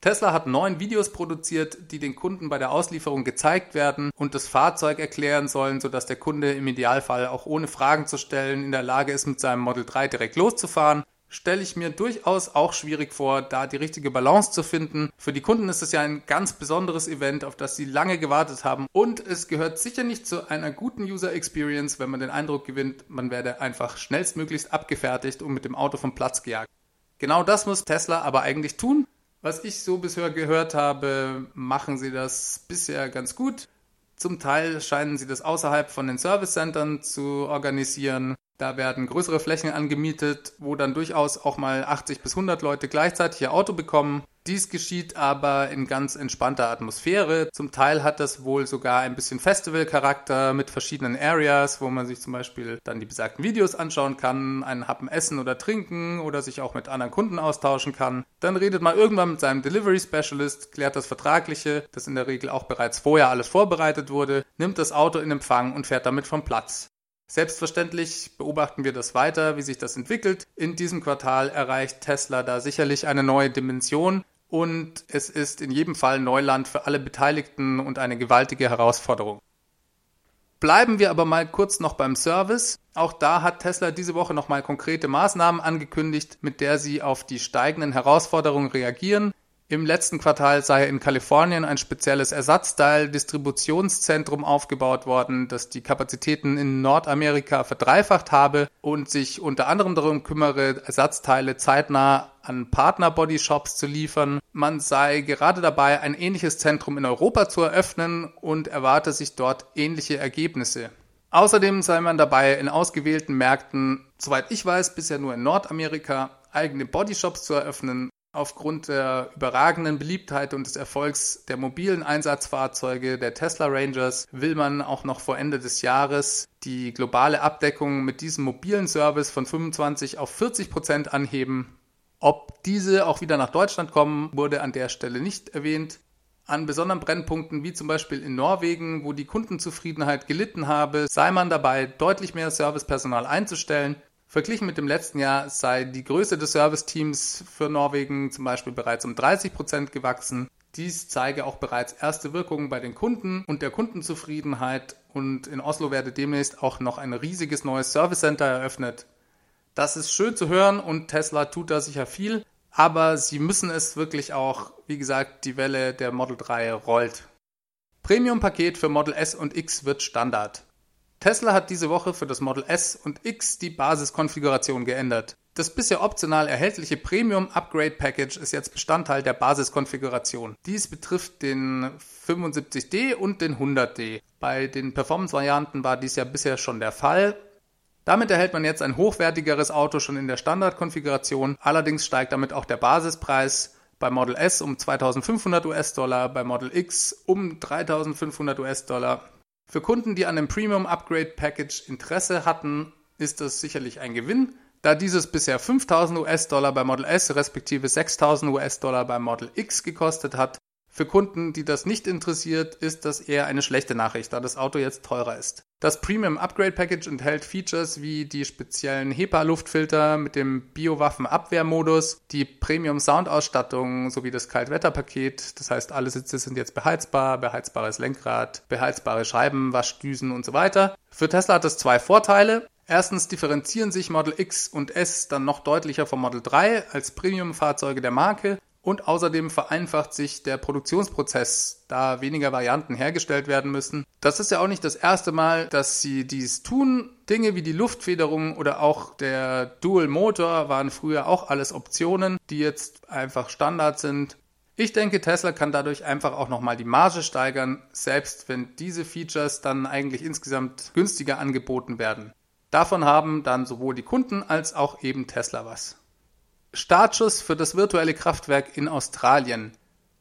Tesla 0.00 0.32
hat 0.32 0.46
neun 0.46 0.78
Videos 0.78 1.12
produziert, 1.12 1.90
die 1.90 1.98
den 1.98 2.14
Kunden 2.14 2.48
bei 2.48 2.58
der 2.58 2.70
Auslieferung 2.70 3.24
gezeigt 3.24 3.74
werden 3.74 4.12
und 4.14 4.34
das 4.34 4.46
Fahrzeug 4.46 5.00
erklären 5.00 5.48
sollen, 5.48 5.80
sodass 5.80 6.06
der 6.06 6.16
Kunde 6.16 6.52
im 6.52 6.68
Idealfall 6.68 7.26
auch 7.26 7.46
ohne 7.46 7.66
Fragen 7.66 8.06
zu 8.06 8.16
stellen 8.16 8.62
in 8.62 8.70
der 8.70 8.84
Lage 8.84 9.12
ist, 9.12 9.26
mit 9.26 9.40
seinem 9.40 9.60
Model 9.60 9.84
3 9.84 10.06
direkt 10.06 10.36
loszufahren. 10.36 11.02
Stelle 11.30 11.60
ich 11.60 11.76
mir 11.76 11.90
durchaus 11.90 12.54
auch 12.54 12.72
schwierig 12.72 13.12
vor, 13.12 13.42
da 13.42 13.66
die 13.66 13.76
richtige 13.76 14.10
Balance 14.10 14.50
zu 14.50 14.62
finden. 14.62 15.10
Für 15.18 15.32
die 15.32 15.42
Kunden 15.42 15.68
ist 15.68 15.82
es 15.82 15.92
ja 15.92 16.00
ein 16.00 16.22
ganz 16.26 16.54
besonderes 16.54 17.06
Event, 17.06 17.44
auf 17.44 17.54
das 17.54 17.76
sie 17.76 17.84
lange 17.84 18.18
gewartet 18.18 18.64
haben. 18.64 18.86
Und 18.92 19.24
es 19.26 19.46
gehört 19.46 19.78
sicher 19.78 20.04
nicht 20.04 20.26
zu 20.26 20.48
einer 20.48 20.70
guten 20.70 21.02
User 21.02 21.32
Experience, 21.32 21.98
wenn 21.98 22.08
man 22.08 22.20
den 22.20 22.30
Eindruck 22.30 22.66
gewinnt, 22.66 23.04
man 23.08 23.30
werde 23.30 23.60
einfach 23.60 23.98
schnellstmöglichst 23.98 24.72
abgefertigt 24.72 25.42
und 25.42 25.52
mit 25.52 25.66
dem 25.66 25.74
Auto 25.74 25.98
vom 25.98 26.14
Platz 26.14 26.42
gejagt. 26.42 26.70
Genau 27.18 27.42
das 27.42 27.66
muss 27.66 27.84
Tesla 27.84 28.22
aber 28.22 28.42
eigentlich 28.42 28.76
tun. 28.76 29.06
Was 29.42 29.64
ich 29.64 29.82
so 29.82 29.98
bisher 29.98 30.30
gehört 30.30 30.74
habe, 30.74 31.46
machen 31.54 31.98
sie 31.98 32.10
das 32.10 32.64
bisher 32.66 33.08
ganz 33.08 33.36
gut. 33.36 33.68
Zum 34.16 34.40
Teil 34.40 34.80
scheinen 34.80 35.16
sie 35.16 35.26
das 35.26 35.42
außerhalb 35.42 35.90
von 35.90 36.08
den 36.08 36.18
Service 36.18 36.52
Centern 36.52 37.02
zu 37.02 37.46
organisieren. 37.48 38.34
Da 38.58 38.76
werden 38.76 39.06
größere 39.06 39.38
Flächen 39.38 39.70
angemietet, 39.70 40.52
wo 40.58 40.74
dann 40.74 40.92
durchaus 40.92 41.38
auch 41.38 41.58
mal 41.58 41.84
80 41.84 42.22
bis 42.22 42.32
100 42.32 42.60
Leute 42.60 42.88
gleichzeitig 42.88 43.40
ihr 43.40 43.52
Auto 43.52 43.72
bekommen. 43.72 44.24
Dies 44.48 44.68
geschieht 44.68 45.14
aber 45.16 45.68
in 45.68 45.86
ganz 45.86 46.16
entspannter 46.16 46.68
Atmosphäre. 46.68 47.50
Zum 47.52 47.70
Teil 47.70 48.02
hat 48.02 48.18
das 48.18 48.42
wohl 48.42 48.66
sogar 48.66 49.02
ein 49.02 49.14
bisschen 49.14 49.38
Festival-Charakter 49.38 50.54
mit 50.54 50.70
verschiedenen 50.70 51.16
Areas, 51.16 51.80
wo 51.80 51.88
man 51.88 52.06
sich 52.06 52.20
zum 52.20 52.32
Beispiel 52.32 52.80
dann 52.82 52.98
die 52.98 53.06
besagten 53.06 53.44
Videos 53.44 53.76
anschauen 53.76 54.16
kann, 54.16 54.64
einen 54.64 54.88
Happen 54.88 55.06
essen 55.06 55.38
oder 55.38 55.56
trinken 55.56 56.18
oder 56.18 56.42
sich 56.42 56.60
auch 56.60 56.74
mit 56.74 56.88
anderen 56.88 57.12
Kunden 57.12 57.38
austauschen 57.38 57.92
kann. 57.92 58.24
Dann 58.40 58.56
redet 58.56 58.82
man 58.82 58.96
irgendwann 58.96 59.32
mit 59.32 59.40
seinem 59.40 59.62
Delivery 59.62 60.00
Specialist, 60.00 60.72
klärt 60.72 60.96
das 60.96 61.06
Vertragliche, 61.06 61.84
das 61.92 62.08
in 62.08 62.16
der 62.16 62.26
Regel 62.26 62.50
auch 62.50 62.64
bereits 62.64 62.98
vorher 62.98 63.28
alles 63.28 63.46
vorbereitet 63.46 64.10
wurde, 64.10 64.44
nimmt 64.56 64.78
das 64.78 64.90
Auto 64.90 65.20
in 65.20 65.30
Empfang 65.30 65.74
und 65.74 65.86
fährt 65.86 66.06
damit 66.06 66.26
vom 66.26 66.44
Platz. 66.44 66.90
Selbstverständlich 67.30 68.38
beobachten 68.38 68.84
wir 68.84 68.94
das 68.94 69.14
weiter, 69.14 69.58
wie 69.58 69.62
sich 69.62 69.76
das 69.76 69.96
entwickelt. 69.96 70.46
In 70.56 70.76
diesem 70.76 71.02
Quartal 71.02 71.50
erreicht 71.50 72.00
Tesla 72.00 72.42
da 72.42 72.60
sicherlich 72.60 73.06
eine 73.06 73.22
neue 73.22 73.50
Dimension 73.50 74.24
und 74.48 75.04
es 75.08 75.28
ist 75.28 75.60
in 75.60 75.70
jedem 75.70 75.94
Fall 75.94 76.20
Neuland 76.20 76.68
für 76.68 76.86
alle 76.86 76.98
Beteiligten 76.98 77.80
und 77.80 77.98
eine 77.98 78.16
gewaltige 78.16 78.70
Herausforderung. 78.70 79.40
Bleiben 80.58 80.98
wir 80.98 81.10
aber 81.10 81.26
mal 81.26 81.46
kurz 81.46 81.80
noch 81.80 81.92
beim 81.94 82.16
Service. 82.16 82.80
Auch 82.94 83.12
da 83.12 83.42
hat 83.42 83.60
Tesla 83.60 83.90
diese 83.90 84.14
Woche 84.14 84.32
nochmal 84.34 84.62
konkrete 84.62 85.06
Maßnahmen 85.06 85.60
angekündigt, 85.60 86.38
mit 86.40 86.60
der 86.62 86.78
sie 86.78 87.02
auf 87.02 87.24
die 87.24 87.38
steigenden 87.38 87.92
Herausforderungen 87.92 88.70
reagieren. 88.70 89.32
Im 89.70 89.84
letzten 89.84 90.18
Quartal 90.18 90.64
sei 90.64 90.88
in 90.88 90.98
Kalifornien 90.98 91.66
ein 91.66 91.76
spezielles 91.76 92.32
Ersatzteil-Distributionszentrum 92.32 94.42
aufgebaut 94.42 95.04
worden, 95.04 95.46
das 95.46 95.68
die 95.68 95.82
Kapazitäten 95.82 96.56
in 96.56 96.80
Nordamerika 96.80 97.64
verdreifacht 97.64 98.32
habe 98.32 98.68
und 98.80 99.10
sich 99.10 99.42
unter 99.42 99.68
anderem 99.68 99.94
darum 99.94 100.22
kümmere, 100.22 100.80
Ersatzteile 100.86 101.58
zeitnah 101.58 102.32
an 102.40 102.70
Partner-Bodyshops 102.70 103.76
zu 103.76 103.86
liefern. 103.86 104.38
Man 104.54 104.80
sei 104.80 105.20
gerade 105.20 105.60
dabei, 105.60 106.00
ein 106.00 106.14
ähnliches 106.14 106.56
Zentrum 106.56 106.96
in 106.96 107.04
Europa 107.04 107.50
zu 107.50 107.60
eröffnen 107.60 108.32
und 108.40 108.68
erwarte 108.68 109.12
sich 109.12 109.36
dort 109.36 109.66
ähnliche 109.74 110.16
Ergebnisse. 110.16 110.88
Außerdem 111.30 111.82
sei 111.82 112.00
man 112.00 112.16
dabei, 112.16 112.54
in 112.54 112.70
ausgewählten 112.70 113.34
Märkten, 113.34 114.06
soweit 114.16 114.46
ich 114.48 114.64
weiß, 114.64 114.94
bisher 114.94 115.18
nur 115.18 115.34
in 115.34 115.42
Nordamerika, 115.42 116.30
eigene 116.52 116.86
Bodyshops 116.86 117.42
zu 117.42 117.52
eröffnen 117.52 118.08
Aufgrund 118.32 118.88
der 118.88 119.30
überragenden 119.36 119.98
Beliebtheit 119.98 120.52
und 120.52 120.66
des 120.66 120.76
Erfolgs 120.76 121.46
der 121.46 121.56
mobilen 121.56 122.02
Einsatzfahrzeuge 122.02 123.18
der 123.18 123.32
Tesla 123.32 123.66
Rangers 123.68 124.26
will 124.32 124.54
man 124.54 124.82
auch 124.82 125.02
noch 125.04 125.20
vor 125.20 125.38
Ende 125.38 125.58
des 125.58 125.80
Jahres 125.80 126.46
die 126.62 126.92
globale 126.92 127.40
Abdeckung 127.40 128.04
mit 128.04 128.20
diesem 128.20 128.44
mobilen 128.44 128.86
Service 128.86 129.30
von 129.30 129.46
25 129.46 130.18
auf 130.18 130.28
40 130.30 130.68
Prozent 130.68 131.14
anheben. 131.14 131.78
Ob 132.20 132.62
diese 132.64 133.06
auch 133.06 133.22
wieder 133.22 133.38
nach 133.38 133.50
Deutschland 133.50 133.92
kommen, 133.92 134.30
wurde 134.34 134.60
an 134.60 134.72
der 134.72 134.90
Stelle 134.90 135.20
nicht 135.20 135.50
erwähnt. 135.50 135.98
An 136.44 136.66
besonderen 136.66 137.00
Brennpunkten 137.00 137.64
wie 137.64 137.72
zum 137.72 137.88
Beispiel 137.88 138.22
in 138.22 138.34
Norwegen, 138.34 139.04
wo 139.04 139.14
die 139.14 139.26
Kundenzufriedenheit 139.26 140.26
gelitten 140.26 140.66
habe, 140.66 141.06
sei 141.08 141.30
man 141.30 141.48
dabei, 141.48 141.86
deutlich 141.86 142.34
mehr 142.34 142.50
Servicepersonal 142.50 143.24
einzustellen 143.24 143.96
Verglichen 144.30 144.66
mit 144.66 144.76
dem 144.76 144.86
letzten 144.86 145.18
Jahr 145.18 145.48
sei 145.48 145.84
die 145.84 146.04
Größe 146.04 146.36
des 146.36 146.52
Serviceteams 146.52 147.44
für 147.50 147.70
Norwegen 147.70 148.30
zum 148.30 148.44
Beispiel 148.44 148.74
bereits 148.74 149.06
um 149.06 149.14
30 149.14 149.54
Prozent 149.54 149.90
gewachsen. 149.90 150.48
Dies 150.76 151.08
zeige 151.08 151.46
auch 151.46 151.56
bereits 151.56 151.94
erste 151.94 152.34
Wirkungen 152.34 152.68
bei 152.68 152.78
den 152.78 152.94
Kunden 152.94 153.42
und 153.46 153.62
der 153.62 153.70
Kundenzufriedenheit 153.70 154.96
und 155.14 155.46
in 155.46 155.60
Oslo 155.60 155.90
werde 155.90 156.12
demnächst 156.12 156.62
auch 156.62 156.78
noch 156.78 156.98
ein 156.98 157.14
riesiges 157.14 157.64
neues 157.64 157.90
Service 157.92 158.20
Center 158.20 158.44
eröffnet. 158.44 159.06
Das 159.74 159.96
ist 159.96 160.12
schön 160.12 160.36
zu 160.36 160.48
hören 160.48 160.78
und 160.78 161.08
Tesla 161.08 161.46
tut 161.46 161.70
da 161.70 161.80
sicher 161.80 162.04
viel, 162.04 162.44
aber 162.70 163.16
sie 163.16 163.38
müssen 163.38 163.70
es 163.70 163.96
wirklich 163.96 164.34
auch, 164.34 164.72
wie 164.86 164.98
gesagt, 164.98 165.46
die 165.46 165.56
Welle 165.56 165.94
der 165.94 166.12
Model 166.12 166.36
3 166.36 166.74
rollt. 166.74 167.22
Premium-Paket 168.02 168.76
für 168.76 168.90
Model 168.90 169.14
S 169.14 169.34
und 169.34 169.56
X 169.56 169.86
wird 169.86 170.02
Standard. 170.02 170.64
Tesla 171.20 171.52
hat 171.52 171.70
diese 171.70 171.90
Woche 171.90 172.14
für 172.14 172.26
das 172.26 172.40
Model 172.40 172.64
S 172.68 172.94
und 172.94 173.24
X 173.24 173.58
die 173.58 173.70
Basiskonfiguration 173.70 174.84
geändert. 174.84 175.36
Das 175.54 175.74
bisher 175.74 176.04
optional 176.04 176.46
erhältliche 176.46 176.96
Premium 176.96 177.48
Upgrade 177.50 177.90
Package 177.90 178.36
ist 178.36 178.52
jetzt 178.52 178.72
Bestandteil 178.72 179.24
der 179.24 179.32
Basiskonfiguration. 179.32 180.54
Dies 180.66 180.86
betrifft 180.86 181.42
den 181.42 181.90
75D 182.24 183.16
und 183.16 183.40
den 183.40 183.56
100D. 183.56 184.20
Bei 184.38 184.68
den 184.68 184.94
Performance-Varianten 184.94 185.82
war 185.82 185.96
dies 185.96 186.14
ja 186.14 186.22
bisher 186.22 186.56
schon 186.56 186.78
der 186.78 186.92
Fall. 186.92 187.36
Damit 188.04 188.30
erhält 188.30 188.52
man 188.52 188.64
jetzt 188.64 188.80
ein 188.80 188.96
hochwertigeres 188.96 189.72
Auto 189.72 189.98
schon 189.98 190.16
in 190.16 190.28
der 190.28 190.36
Standardkonfiguration. 190.36 191.56
Allerdings 191.60 192.06
steigt 192.06 192.32
damit 192.32 192.52
auch 192.52 192.64
der 192.64 192.76
Basispreis 192.76 193.74
bei 193.98 194.10
Model 194.10 194.36
S 194.36 194.62
um 194.62 194.78
2500 194.78 195.66
US-Dollar, 195.66 196.28
bei 196.28 196.44
Model 196.44 196.70
X 196.72 197.24
um 197.26 197.58
3500 197.58 198.60
US-Dollar 198.60 199.28
für 199.70 199.80
Kunden, 199.82 200.14
die 200.14 200.24
an 200.24 200.38
einem 200.38 200.48
Premium 200.48 200.86
Upgrade 200.86 201.32
Package 201.36 201.88
Interesse 201.88 202.44
hatten, 202.44 202.92
ist 203.18 203.40
das 203.40 203.60
sicherlich 203.60 204.00
ein 204.00 204.14
Gewinn, 204.14 204.54
da 204.80 204.94
dieses 204.94 205.26
bisher 205.26 205.58
5000 205.58 206.20
US-Dollar 206.20 206.72
bei 206.72 206.84
Model 206.84 207.04
S 207.04 207.34
respektive 207.34 207.88
6000 207.88 208.52
US-Dollar 208.52 209.04
bei 209.04 209.18
Model 209.18 209.50
X 209.54 209.82
gekostet 209.82 210.36
hat. 210.36 210.58
Für 210.98 211.06
Kunden, 211.06 211.52
die 211.52 211.64
das 211.64 211.86
nicht 211.86 212.08
interessiert, 212.08 212.74
ist 212.74 213.04
das 213.04 213.20
eher 213.20 213.46
eine 213.46 213.62
schlechte 213.62 213.94
Nachricht, 213.94 214.32
da 214.32 214.40
das 214.40 214.56
Auto 214.56 214.80
jetzt 214.80 215.04
teurer 215.04 215.38
ist. 215.38 215.62
Das 215.78 216.00
Premium 216.00 216.38
Upgrade 216.38 216.72
Package 216.72 217.06
enthält 217.06 217.44
Features 217.44 218.02
wie 218.02 218.24
die 218.24 218.44
speziellen 218.44 219.12
HEPA-Luftfilter 219.12 220.18
mit 220.18 220.34
dem 220.34 220.72
Biowaffenabwehrmodus, 220.74 222.22
die 222.32 222.44
Premium 222.44 222.98
Soundausstattung 222.98 224.10
sowie 224.10 224.32
das 224.32 224.48
Kaltwetterpaket. 224.48 225.60
Das 225.60 225.70
heißt, 225.70 225.92
alle 225.92 226.10
Sitze 226.10 226.36
sind 226.40 226.56
jetzt 226.56 226.74
beheizbar, 226.74 227.38
beheizbares 227.38 228.00
Lenkrad, 228.00 228.64
beheizbare 228.68 229.24
Scheiben, 229.24 229.72
Waschdüsen 229.72 230.32
und 230.32 230.44
so 230.44 230.52
weiter. 230.52 230.96
Für 231.12 231.28
Tesla 231.28 231.54
hat 231.54 231.64
es 231.64 231.78
zwei 231.78 232.00
Vorteile. 232.00 232.66
Erstens 232.88 233.28
differenzieren 233.28 233.92
sich 233.92 234.10
Model 234.10 234.34
X 234.36 234.66
und 234.66 234.96
S 234.96 235.28
dann 235.28 235.44
noch 235.44 235.60
deutlicher 235.60 236.06
vom 236.06 236.22
Model 236.22 236.40
3 236.42 236.88
als 236.90 237.12
Premium-Fahrzeuge 237.12 238.00
der 238.00 238.10
Marke. 238.10 238.58
Und 238.80 239.08
außerdem 239.08 239.50
vereinfacht 239.50 240.14
sich 240.14 240.42
der 240.42 240.56
Produktionsprozess, 240.56 241.84
da 241.88 242.20
weniger 242.20 242.52
Varianten 242.52 242.94
hergestellt 242.94 243.48
werden 243.48 243.70
müssen. 243.70 244.04
Das 244.20 244.40
ist 244.40 244.50
ja 244.50 244.60
auch 244.60 244.68
nicht 244.68 244.84
das 244.84 244.94
erste 244.94 245.32
Mal, 245.32 245.66
dass 245.68 246.00
sie 246.00 246.26
dies 246.26 246.62
tun. 246.62 247.10
Dinge 247.28 247.54
wie 247.54 247.62
die 247.62 247.72
Luftfederung 247.72 248.56
oder 248.56 248.80
auch 248.80 249.14
der 249.16 249.66
Dual 249.66 250.08
Motor 250.08 250.68
waren 250.68 250.90
früher 250.90 251.26
auch 251.26 251.50
alles 251.50 251.72
Optionen, 251.72 252.38
die 252.50 252.58
jetzt 252.58 253.10
einfach 253.10 253.50
Standard 253.50 253.98
sind. 253.98 254.38
Ich 254.80 254.92
denke, 254.92 255.20
Tesla 255.20 255.50
kann 255.50 255.72
dadurch 255.72 256.04
einfach 256.04 256.32
auch 256.32 256.48
nochmal 256.48 256.76
die 256.76 256.84
Marge 256.84 257.24
steigern, 257.24 257.82
selbst 257.92 258.48
wenn 258.48 258.76
diese 258.76 259.04
Features 259.04 259.60
dann 259.60 259.86
eigentlich 259.86 260.22
insgesamt 260.22 260.92
günstiger 260.94 261.40
angeboten 261.40 261.98
werden. 261.98 262.32
Davon 262.70 263.04
haben 263.04 263.42
dann 263.42 263.66
sowohl 263.66 263.96
die 263.96 264.02
Kunden 264.02 264.42
als 264.44 264.74
auch 264.74 265.02
eben 265.02 265.26
Tesla 265.26 265.66
was. 265.66 265.97
Startschuss 266.72 267.40
für 267.40 267.56
das 267.56 267.76
virtuelle 267.76 268.14
Kraftwerk 268.14 268.76
in 268.76 268.88
Australien. 268.88 269.72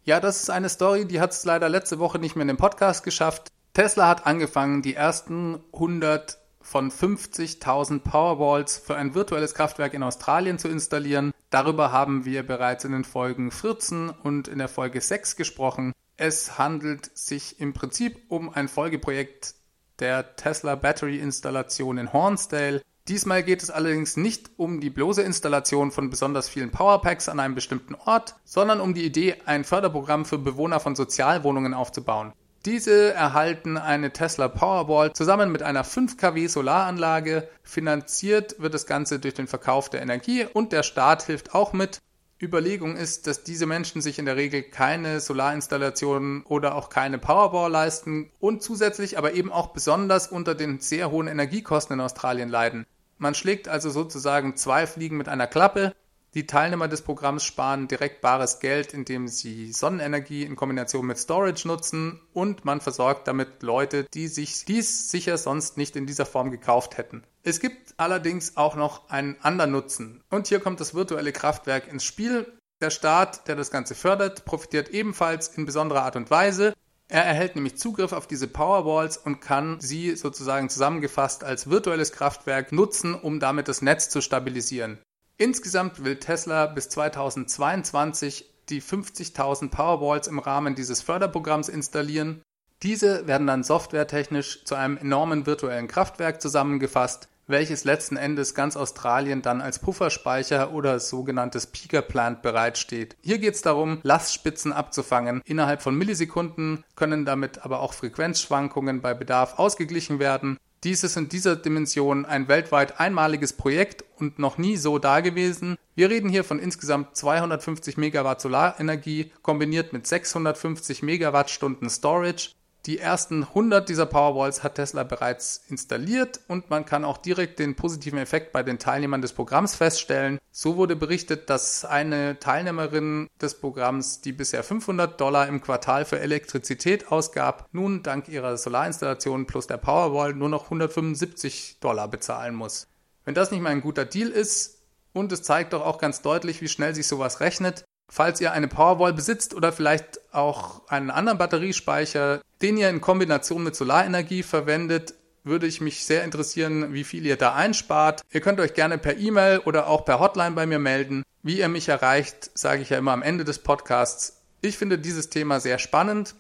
Ja, 0.04 0.20
das 0.20 0.42
ist 0.42 0.50
eine 0.50 0.70
Story, 0.70 1.06
die 1.06 1.20
hat 1.20 1.32
es 1.32 1.44
leider 1.44 1.68
letzte 1.68 2.00
Woche 2.00 2.20
nicht 2.20 2.36
mehr 2.36 2.44
in 2.44 2.48
den 2.48 2.58
Podcast 2.58 3.04
geschafft. 3.04 3.52
Tesla 3.74 4.08
hat 4.08 4.26
angefangen, 4.26 4.82
die 4.82 4.96
ersten 4.96 5.60
100 5.74 6.40
von 6.62 6.92
50.000 6.92 8.00
Powerwalls 8.00 8.78
für 8.78 8.96
ein 8.96 9.16
virtuelles 9.16 9.54
Kraftwerk 9.54 9.94
in 9.94 10.04
Australien 10.04 10.58
zu 10.58 10.68
installieren. 10.68 11.32
Darüber 11.50 11.92
haben 11.92 12.26
wir 12.26 12.46
bereits 12.46 12.86
in 12.86 12.92
den 12.92 13.06
Folgen 13.06 13.52
14 13.52 14.10
und 14.10 14.48
in 14.48 14.58
der 14.58 14.68
Folge 14.68 15.00
6 15.00 15.36
gesprochen. 15.36 15.94
Es 16.18 16.58
handelt 16.58 17.16
sich 17.18 17.60
im 17.60 17.74
Prinzip 17.74 18.20
um 18.30 18.50
ein 18.54 18.68
Folgeprojekt 18.68 19.56
der 20.00 20.36
Tesla 20.36 20.76
Battery 20.76 21.20
Installation 21.20 21.98
in 21.98 22.12
Hornsdale. 22.12 22.82
Diesmal 23.08 23.42
geht 23.42 23.64
es 23.64 23.70
allerdings 23.70 24.18
nicht 24.18 24.50
um 24.58 24.82
die 24.82 24.90
bloße 24.90 25.22
Installation 25.22 25.92
von 25.92 26.10
besonders 26.10 26.50
vielen 26.50 26.72
Powerpacks 26.72 27.30
an 27.30 27.40
einem 27.40 27.56
bestimmten 27.56 27.96
Ort, 27.96 28.36
sondern 28.44 28.82
um 28.82 28.94
die 28.94 29.06
Idee, 29.06 29.36
ein 29.46 29.64
Förderprogramm 29.64 30.26
für 30.26 30.38
Bewohner 30.38 30.82
von 30.82 30.94
Sozialwohnungen 30.94 31.74
aufzubauen. 31.74 32.34
Diese 32.66 33.14
erhalten 33.14 33.78
eine 33.78 34.12
Tesla 34.12 34.50
Powerwall 34.50 35.14
zusammen 35.14 35.54
mit 35.54 35.64
einer 35.64 35.86
5 35.86 36.18
kW 36.18 36.48
Solaranlage. 36.48 37.48
Finanziert 37.64 38.60
wird 38.60 38.74
das 38.74 38.86
Ganze 38.86 39.20
durch 39.20 39.36
den 39.36 39.48
Verkauf 39.48 39.90
der 39.90 40.02
Energie 40.02 40.44
und 40.44 40.74
der 40.74 40.84
Staat 40.84 41.24
hilft 41.24 41.56
auch 41.56 41.72
mit. 41.72 42.02
Überlegung 42.42 42.98
ist, 42.98 43.26
dass 43.26 43.44
diese 43.44 43.66
Menschen 43.66 44.02
sich 44.02 44.20
in 44.20 44.26
der 44.26 44.36
Regel 44.36 44.64
keine 44.64 45.22
Solarinstallationen 45.22 46.44
oder 46.44 46.76
auch 46.76 46.90
keine 46.90 47.20
Powerwall 47.20 47.72
leisten 47.72 48.32
und 48.42 48.62
zusätzlich 48.62 49.18
aber 49.18 49.32
eben 49.32 49.52
auch 49.52 49.68
besonders 49.68 50.28
unter 50.28 50.54
den 50.54 50.82
sehr 50.82 51.10
hohen 51.10 51.28
Energiekosten 51.28 51.94
in 51.94 52.02
Australien 52.02 52.50
leiden. 52.50 52.86
Man 53.18 53.36
schlägt 53.36 53.68
also 53.68 53.90
sozusagen 53.90 54.56
zwei 54.56 54.88
Fliegen 54.88 55.18
mit 55.18 55.28
einer 55.28 55.48
Klappe. 55.48 55.94
Die 56.34 56.46
Teilnehmer 56.46 56.88
des 56.88 57.02
Programms 57.02 57.44
sparen 57.44 57.88
direkt 57.88 58.22
bares 58.22 58.60
Geld, 58.60 58.94
indem 58.94 59.28
sie 59.28 59.72
Sonnenenergie 59.72 60.44
in 60.44 60.56
Kombination 60.56 61.08
mit 61.08 61.18
Storage 61.18 61.68
nutzen 61.68 62.22
und 62.34 62.64
man 62.64 62.82
versorgt 62.82 63.28
damit 63.28 63.64
Leute, 63.64 64.04
die 64.14 64.28
sich 64.28 64.66
dies 64.66 65.10
sicher 65.10 65.38
sonst 65.38 65.78
nicht 65.78 65.96
in 65.96 66.06
dieser 66.06 66.26
Form 66.26 66.52
gekauft 66.52 66.98
hätten. 66.98 67.24
Es 67.44 67.60
gibt 67.60 67.96
allerdings 67.98 68.56
auch 68.56 68.76
noch 68.76 69.10
einen 69.10 69.38
anderen 69.42 69.72
Nutzen 69.72 70.22
und 70.30 70.48
hier 70.48 70.60
kommt 70.60 70.80
das 70.80 70.94
virtuelle 70.94 71.32
Kraftwerk 71.32 71.88
ins 71.88 72.04
Spiel. 72.04 72.46
Der 72.82 72.92
Staat, 72.92 73.48
der 73.48 73.56
das 73.56 73.72
Ganze 73.72 73.96
fördert, 73.96 74.46
profitiert 74.46 74.90
ebenfalls 74.90 75.48
in 75.48 75.66
besonderer 75.66 76.04
Art 76.04 76.18
und 76.18 76.30
Weise. 76.30 76.74
Er 77.10 77.24
erhält 77.24 77.56
nämlich 77.56 77.78
Zugriff 77.78 78.12
auf 78.12 78.28
diese 78.28 78.48
Powerwalls 78.48 79.18
und 79.18 79.40
kann 79.40 79.80
sie 79.80 80.16
sozusagen 80.16 80.70
zusammengefasst 80.70 81.44
als 81.44 81.70
virtuelles 81.70 82.12
Kraftwerk 82.12 82.74
nutzen, 82.74 83.16
um 83.16 83.40
damit 83.40 83.70
das 83.70 83.82
Netz 83.82 84.10
zu 84.10 84.22
stabilisieren. 84.22 85.00
Insgesamt 85.38 86.04
will 86.04 86.18
Tesla 86.18 86.66
bis 86.66 86.90
2022 86.90 88.54
die 88.70 88.82
50.000 88.82 89.70
Powerwalls 89.70 90.28
im 90.28 90.40
Rahmen 90.40 90.76
dieses 90.76 91.02
Förderprogramms 91.02 91.70
installieren. 91.70 92.42
Diese 92.84 93.26
werden 93.26 93.48
dann 93.48 93.64
softwaretechnisch 93.64 94.66
zu 94.66 94.76
einem 94.76 94.98
enormen 94.98 95.46
virtuellen 95.46 95.88
Kraftwerk 95.88 96.42
zusammengefasst, 96.42 97.30
welches 97.48 97.84
letzten 97.84 98.18
Endes 98.18 98.54
ganz 98.54 98.78
Australien 98.78 99.42
dann 99.42 99.62
als 99.62 99.80
Pufferspeicher 99.80 100.74
oder 100.74 101.00
sogenanntes 101.00 101.68
Peaker 101.68 102.02
Plant 102.02 102.42
bereitsteht. 102.42 103.16
Hier 103.22 103.40
geht 103.40 103.56
es 103.56 103.62
darum, 103.62 104.00
Lastspitzen 104.04 104.74
abzufangen. 104.74 105.42
Innerhalb 105.46 105.82
von 105.82 105.96
Millisekunden 105.98 106.84
können 106.96 107.26
damit 107.26 107.64
aber 107.64 107.80
auch 107.82 107.94
Frequenzschwankungen 107.94 109.02
bei 109.02 109.14
Bedarf 109.14 109.58
ausgeglichen 109.58 110.20
werden. 110.20 110.58
Dies 110.84 111.04
ist 111.04 111.18
in 111.18 111.28
dieser 111.28 111.56
Dimension 111.56 112.26
ein 112.26 112.48
weltweit 112.48 113.00
einmaliges 113.00 113.54
Projekt 113.54 114.06
und 114.20 114.38
noch 114.38 114.60
nie 114.60 114.78
so 114.78 115.00
dagewesen. 115.00 115.76
Wir 115.96 116.10
reden 116.12 116.30
hier 116.30 116.44
von 116.44 116.60
insgesamt 116.60 117.16
250 117.18 117.98
Megawatt 117.98 118.42
Solarenergie 118.42 119.32
kombiniert 119.42 119.92
mit 119.92 120.06
650 120.06 121.02
Megawattstunden 121.02 121.90
Storage 121.90 122.52
die 122.88 123.00
ersten 123.00 123.44
100 123.44 123.90
dieser 123.90 124.06
Powerwalls 124.06 124.64
hat 124.64 124.76
Tesla 124.76 125.04
bereits 125.04 125.62
installiert 125.68 126.40
und 126.48 126.70
man 126.70 126.86
kann 126.86 127.04
auch 127.04 127.18
direkt 127.18 127.60
den 127.60 127.76
positiven 127.76 128.18
Effekt 128.18 128.54
bei 128.54 128.64
den 128.64 128.80
Teilnehmern 128.80 129.22
des 129.22 129.34
Programms 129.34 129.76
feststellen. 129.76 130.40
So 130.52 130.78
wurde 130.78 130.96
berichtet, 130.96 131.50
dass 131.50 131.84
eine 131.84 132.40
Teilnehmerin 132.40 133.28
des 133.42 133.60
Programms, 133.60 134.22
die 134.22 134.32
bisher 134.32 134.64
500 134.64 135.20
Dollar 135.20 135.50
im 135.50 135.62
Quartal 135.62 136.06
für 136.06 136.22
Elektrizität 136.22 137.12
ausgab, 137.12 137.68
nun 137.74 138.04
dank 138.04 138.30
ihrer 138.30 138.56
Solarinstallation 138.56 139.48
plus 139.48 139.68
der 139.68 139.78
Powerwall 139.78 140.34
nur 140.34 140.50
noch 140.50 140.64
175 140.64 141.80
Dollar 141.82 142.08
bezahlen 142.08 142.56
muss. 142.56 142.88
Wenn 143.26 143.36
das 143.36 143.52
nicht 143.52 143.62
mal 143.62 143.72
ein 143.72 143.82
guter 143.82 144.06
Deal 144.06 144.30
ist, 144.30 144.78
und 145.14 145.32
es 145.32 145.42
zeigt 145.42 145.74
doch 145.74 145.84
auch 145.84 145.98
ganz 145.98 146.22
deutlich, 146.22 146.62
wie 146.62 146.68
schnell 146.68 146.94
sich 146.96 147.08
sowas 147.08 147.40
rechnet, 147.40 147.84
Falls 148.10 148.40
ihr 148.42 148.54
eine 148.54 148.68
Powerwall 148.68 149.14
besitzt 149.14 149.54
oder 149.54 149.72
vielleicht 149.72 150.34
auch 150.34 150.88
einen 150.88 151.12
anderen 151.12 151.38
Batteriespeicher, 151.38 152.42
den 152.62 152.78
ihr 152.78 152.90
in 152.90 153.02
Kombination 153.02 153.64
mit 153.64 153.76
Solarenergie 153.76 154.44
verwendet, 154.44 155.14
würde 155.44 155.68
ich 155.68 155.82
mich 155.82 156.06
sehr 156.06 156.24
interessieren, 156.24 156.94
wie 156.94 157.04
viel 157.04 157.26
ihr 157.26 157.38
da 157.38 157.54
einspart. 157.54 158.22
Ihr 158.32 158.42
könnt 158.42 158.60
euch 158.60 158.74
gerne 158.74 158.98
per 158.98 159.18
E-Mail 159.18 159.60
oder 159.60 159.88
auch 159.88 160.06
per 160.06 160.20
Hotline 160.20 160.52
bei 160.52 160.66
mir 160.66 160.80
melden. 160.80 161.24
Wie 161.44 161.60
ihr 161.60 161.70
mich 161.70 161.90
erreicht, 161.90 162.52
sage 162.54 162.82
ich 162.82 162.90
ja 162.90 162.98
immer 162.98 163.14
am 163.14 163.22
Ende 163.22 163.46
des 163.46 163.60
Podcasts. 163.60 164.42
Ich 164.62 164.78
finde 164.78 164.98
dieses 164.98 165.30
Thema 165.30 165.60
sehr 165.60 165.80
spannend. 165.80 166.36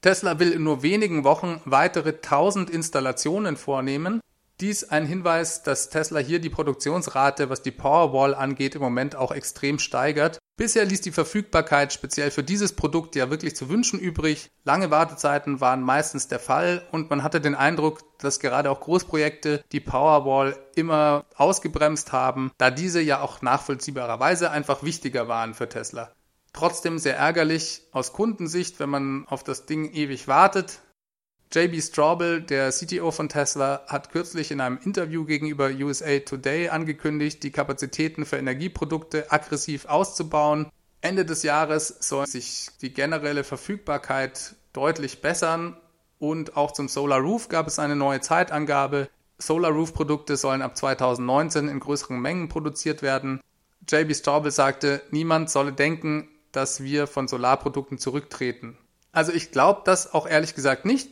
Tesla 0.00 0.38
will 0.38 0.52
in 0.52 0.62
nur 0.62 0.82
wenigen 0.82 1.24
Wochen 1.24 1.60
weitere 1.64 2.10
1000 2.10 2.70
Installationen 2.70 3.56
vornehmen. 3.56 4.20
Dies 4.60 4.84
ein 4.84 5.04
Hinweis, 5.04 5.64
dass 5.64 5.90
Tesla 5.90 6.20
hier 6.20 6.38
die 6.38 6.50
Produktionsrate, 6.50 7.50
was 7.50 7.62
die 7.62 7.72
Powerwall 7.72 8.36
angeht, 8.36 8.76
im 8.76 8.82
Moment 8.82 9.16
auch 9.16 9.32
extrem 9.32 9.80
steigert. 9.80 10.38
Bisher 10.56 10.84
ließ 10.84 11.00
die 11.00 11.10
Verfügbarkeit 11.10 11.92
speziell 11.92 12.30
für 12.30 12.44
dieses 12.44 12.74
Produkt 12.74 13.16
ja 13.16 13.28
wirklich 13.28 13.56
zu 13.56 13.68
wünschen 13.68 13.98
übrig. 13.98 14.52
Lange 14.62 14.92
Wartezeiten 14.92 15.60
waren 15.60 15.82
meistens 15.82 16.28
der 16.28 16.38
Fall 16.38 16.86
und 16.92 17.10
man 17.10 17.24
hatte 17.24 17.40
den 17.40 17.56
Eindruck, 17.56 18.02
dass 18.18 18.38
gerade 18.38 18.70
auch 18.70 18.78
Großprojekte 18.78 19.64
die 19.72 19.80
Powerwall 19.80 20.56
immer 20.76 21.24
ausgebremst 21.34 22.12
haben, 22.12 22.52
da 22.56 22.70
diese 22.70 23.00
ja 23.00 23.20
auch 23.20 23.42
nachvollziehbarerweise 23.42 24.52
einfach 24.52 24.84
wichtiger 24.84 25.26
waren 25.26 25.54
für 25.54 25.68
Tesla. 25.68 26.12
Trotzdem 26.52 27.00
sehr 27.00 27.16
ärgerlich 27.16 27.82
aus 27.90 28.12
Kundensicht, 28.12 28.78
wenn 28.78 28.90
man 28.90 29.26
auf 29.26 29.42
das 29.42 29.66
Ding 29.66 29.92
ewig 29.92 30.28
wartet. 30.28 30.78
JB 31.54 31.80
Straubel, 31.80 32.42
der 32.42 32.72
CTO 32.72 33.12
von 33.12 33.28
Tesla, 33.28 33.84
hat 33.86 34.10
kürzlich 34.10 34.50
in 34.50 34.60
einem 34.60 34.76
Interview 34.82 35.24
gegenüber 35.24 35.70
USA 35.70 36.18
Today 36.18 36.68
angekündigt, 36.68 37.44
die 37.44 37.52
Kapazitäten 37.52 38.26
für 38.26 38.38
Energieprodukte 38.38 39.30
aggressiv 39.30 39.84
auszubauen. 39.84 40.68
Ende 41.00 41.24
des 41.24 41.44
Jahres 41.44 41.94
soll 42.00 42.26
sich 42.26 42.70
die 42.80 42.92
generelle 42.92 43.44
Verfügbarkeit 43.44 44.56
deutlich 44.72 45.20
bessern 45.20 45.76
und 46.18 46.56
auch 46.56 46.72
zum 46.72 46.88
Solar 46.88 47.20
Roof 47.20 47.48
gab 47.48 47.68
es 47.68 47.78
eine 47.78 47.94
neue 47.94 48.20
Zeitangabe. 48.20 49.08
Solar 49.38 49.70
Roof 49.70 49.94
Produkte 49.94 50.36
sollen 50.36 50.60
ab 50.60 50.76
2019 50.76 51.68
in 51.68 51.78
größeren 51.78 52.18
Mengen 52.18 52.48
produziert 52.48 53.00
werden. 53.00 53.40
JB 53.88 54.16
Straubel 54.16 54.50
sagte, 54.50 55.02
niemand 55.12 55.50
solle 55.50 55.72
denken, 55.72 56.26
dass 56.50 56.82
wir 56.82 57.06
von 57.06 57.28
Solarprodukten 57.28 57.98
zurücktreten. 57.98 58.76
Also 59.12 59.30
ich 59.30 59.52
glaube 59.52 59.82
das 59.84 60.12
auch 60.12 60.26
ehrlich 60.26 60.56
gesagt 60.56 60.84
nicht 60.84 61.10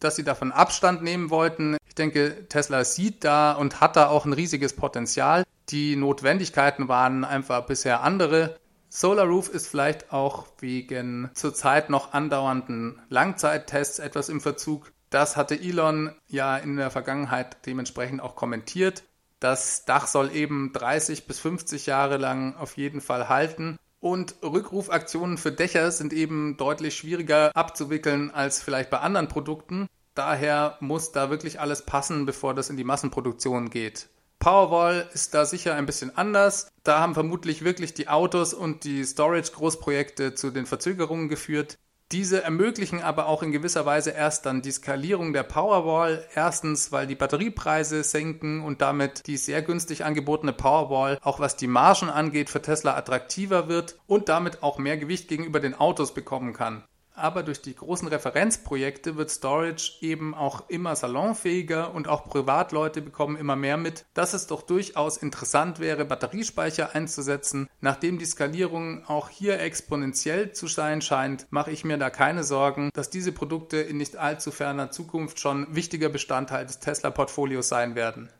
dass 0.00 0.16
sie 0.16 0.24
davon 0.24 0.52
Abstand 0.52 1.02
nehmen 1.02 1.30
wollten. 1.30 1.76
Ich 1.86 1.94
denke, 1.94 2.48
Tesla 2.48 2.84
sieht 2.84 3.24
da 3.24 3.52
und 3.52 3.80
hat 3.80 3.96
da 3.96 4.08
auch 4.08 4.24
ein 4.24 4.32
riesiges 4.32 4.74
Potenzial. 4.74 5.44
Die 5.68 5.96
Notwendigkeiten 5.96 6.88
waren 6.88 7.24
einfach 7.24 7.66
bisher 7.66 8.02
andere. 8.02 8.58
Solar 8.88 9.26
Roof 9.26 9.48
ist 9.48 9.68
vielleicht 9.68 10.12
auch 10.12 10.46
wegen 10.58 11.30
zurzeit 11.34 11.88
noch 11.88 12.12
andauernden 12.12 13.00
Langzeittests 13.08 13.98
etwas 13.98 14.28
im 14.28 14.40
Verzug. 14.40 14.92
Das 15.08 15.36
hatte 15.36 15.58
Elon 15.58 16.12
ja 16.28 16.56
in 16.56 16.76
der 16.76 16.90
Vergangenheit 16.90 17.64
dementsprechend 17.66 18.20
auch 18.20 18.34
kommentiert. 18.34 19.04
Das 19.40 19.84
Dach 19.84 20.06
soll 20.06 20.34
eben 20.34 20.72
30 20.72 21.26
bis 21.26 21.40
50 21.40 21.86
Jahre 21.86 22.16
lang 22.16 22.54
auf 22.56 22.76
jeden 22.76 23.00
Fall 23.00 23.28
halten. 23.28 23.78
Und 24.02 24.34
Rückrufaktionen 24.42 25.38
für 25.38 25.52
Dächer 25.52 25.92
sind 25.92 26.12
eben 26.12 26.56
deutlich 26.56 26.96
schwieriger 26.96 27.56
abzuwickeln 27.56 28.32
als 28.32 28.60
vielleicht 28.60 28.90
bei 28.90 28.98
anderen 28.98 29.28
Produkten. 29.28 29.86
Daher 30.16 30.76
muss 30.80 31.12
da 31.12 31.30
wirklich 31.30 31.60
alles 31.60 31.86
passen, 31.86 32.26
bevor 32.26 32.52
das 32.52 32.68
in 32.68 32.76
die 32.76 32.82
Massenproduktion 32.82 33.70
geht. 33.70 34.08
Powerwall 34.40 35.08
ist 35.14 35.34
da 35.34 35.44
sicher 35.44 35.76
ein 35.76 35.86
bisschen 35.86 36.16
anders. 36.16 36.66
Da 36.82 36.98
haben 36.98 37.14
vermutlich 37.14 37.62
wirklich 37.62 37.94
die 37.94 38.08
Autos 38.08 38.54
und 38.54 38.82
die 38.82 39.04
Storage-Großprojekte 39.04 40.34
zu 40.34 40.50
den 40.50 40.66
Verzögerungen 40.66 41.28
geführt. 41.28 41.78
Diese 42.12 42.42
ermöglichen 42.42 43.00
aber 43.00 43.26
auch 43.26 43.42
in 43.42 43.52
gewisser 43.52 43.86
Weise 43.86 44.10
erst 44.10 44.44
dann 44.44 44.60
die 44.60 44.70
Skalierung 44.70 45.32
der 45.32 45.44
Powerwall. 45.44 46.26
Erstens, 46.34 46.92
weil 46.92 47.06
die 47.06 47.14
Batteriepreise 47.14 48.04
senken 48.04 48.62
und 48.62 48.82
damit 48.82 49.26
die 49.26 49.38
sehr 49.38 49.62
günstig 49.62 50.04
angebotene 50.04 50.52
Powerwall, 50.52 51.18
auch 51.22 51.40
was 51.40 51.56
die 51.56 51.66
Margen 51.66 52.10
angeht, 52.10 52.50
für 52.50 52.60
Tesla 52.60 52.96
attraktiver 52.98 53.68
wird 53.68 53.98
und 54.06 54.28
damit 54.28 54.62
auch 54.62 54.76
mehr 54.76 54.98
Gewicht 54.98 55.28
gegenüber 55.28 55.58
den 55.58 55.74
Autos 55.74 56.12
bekommen 56.12 56.52
kann. 56.52 56.84
Aber 57.22 57.42
durch 57.42 57.62
die 57.62 57.74
großen 57.74 58.08
Referenzprojekte 58.08 59.16
wird 59.16 59.30
Storage 59.30 59.92
eben 60.00 60.34
auch 60.34 60.68
immer 60.68 60.96
salonfähiger 60.96 61.94
und 61.94 62.08
auch 62.08 62.28
Privatleute 62.28 63.00
bekommen 63.00 63.36
immer 63.36 63.56
mehr 63.56 63.76
mit, 63.76 64.04
dass 64.14 64.34
es 64.34 64.46
doch 64.48 64.62
durchaus 64.62 65.16
interessant 65.16 65.78
wäre, 65.78 66.04
Batteriespeicher 66.04 66.94
einzusetzen. 66.94 67.68
Nachdem 67.80 68.18
die 68.18 68.24
Skalierung 68.24 69.04
auch 69.06 69.28
hier 69.28 69.60
exponentiell 69.60 70.52
zu 70.52 70.66
sein 70.66 71.00
scheint, 71.00 71.46
mache 71.50 71.70
ich 71.70 71.84
mir 71.84 71.98
da 71.98 72.10
keine 72.10 72.44
Sorgen, 72.44 72.90
dass 72.94 73.10
diese 73.10 73.32
Produkte 73.32 73.76
in 73.78 73.96
nicht 73.96 74.16
allzu 74.16 74.50
ferner 74.50 74.90
Zukunft 74.90 75.38
schon 75.38 75.74
wichtiger 75.74 76.08
Bestandteil 76.08 76.66
des 76.66 76.80
Tesla-Portfolios 76.80 77.68
sein 77.68 77.94
werden. 77.94 78.30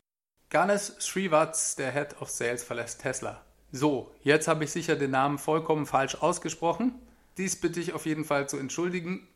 Ganesh 0.50 0.92
Srivatsa, 0.98 1.76
der 1.78 1.92
Head 1.92 2.20
of 2.20 2.28
Sales, 2.28 2.62
verlässt 2.62 3.00
Tesla. 3.00 3.40
So, 3.70 4.12
jetzt 4.22 4.48
habe 4.48 4.64
ich 4.64 4.70
sicher 4.70 4.96
den 4.96 5.12
Namen 5.12 5.38
vollkommen 5.38 5.86
falsch 5.86 6.16
ausgesprochen. 6.16 7.00
Dies 7.36 7.60
bitte 7.60 7.80
ich 7.80 7.92
auf 7.92 8.06
jeden 8.06 8.24
Fall 8.24 8.48
zu 8.48 8.58
entschuldigen. 8.58 9.28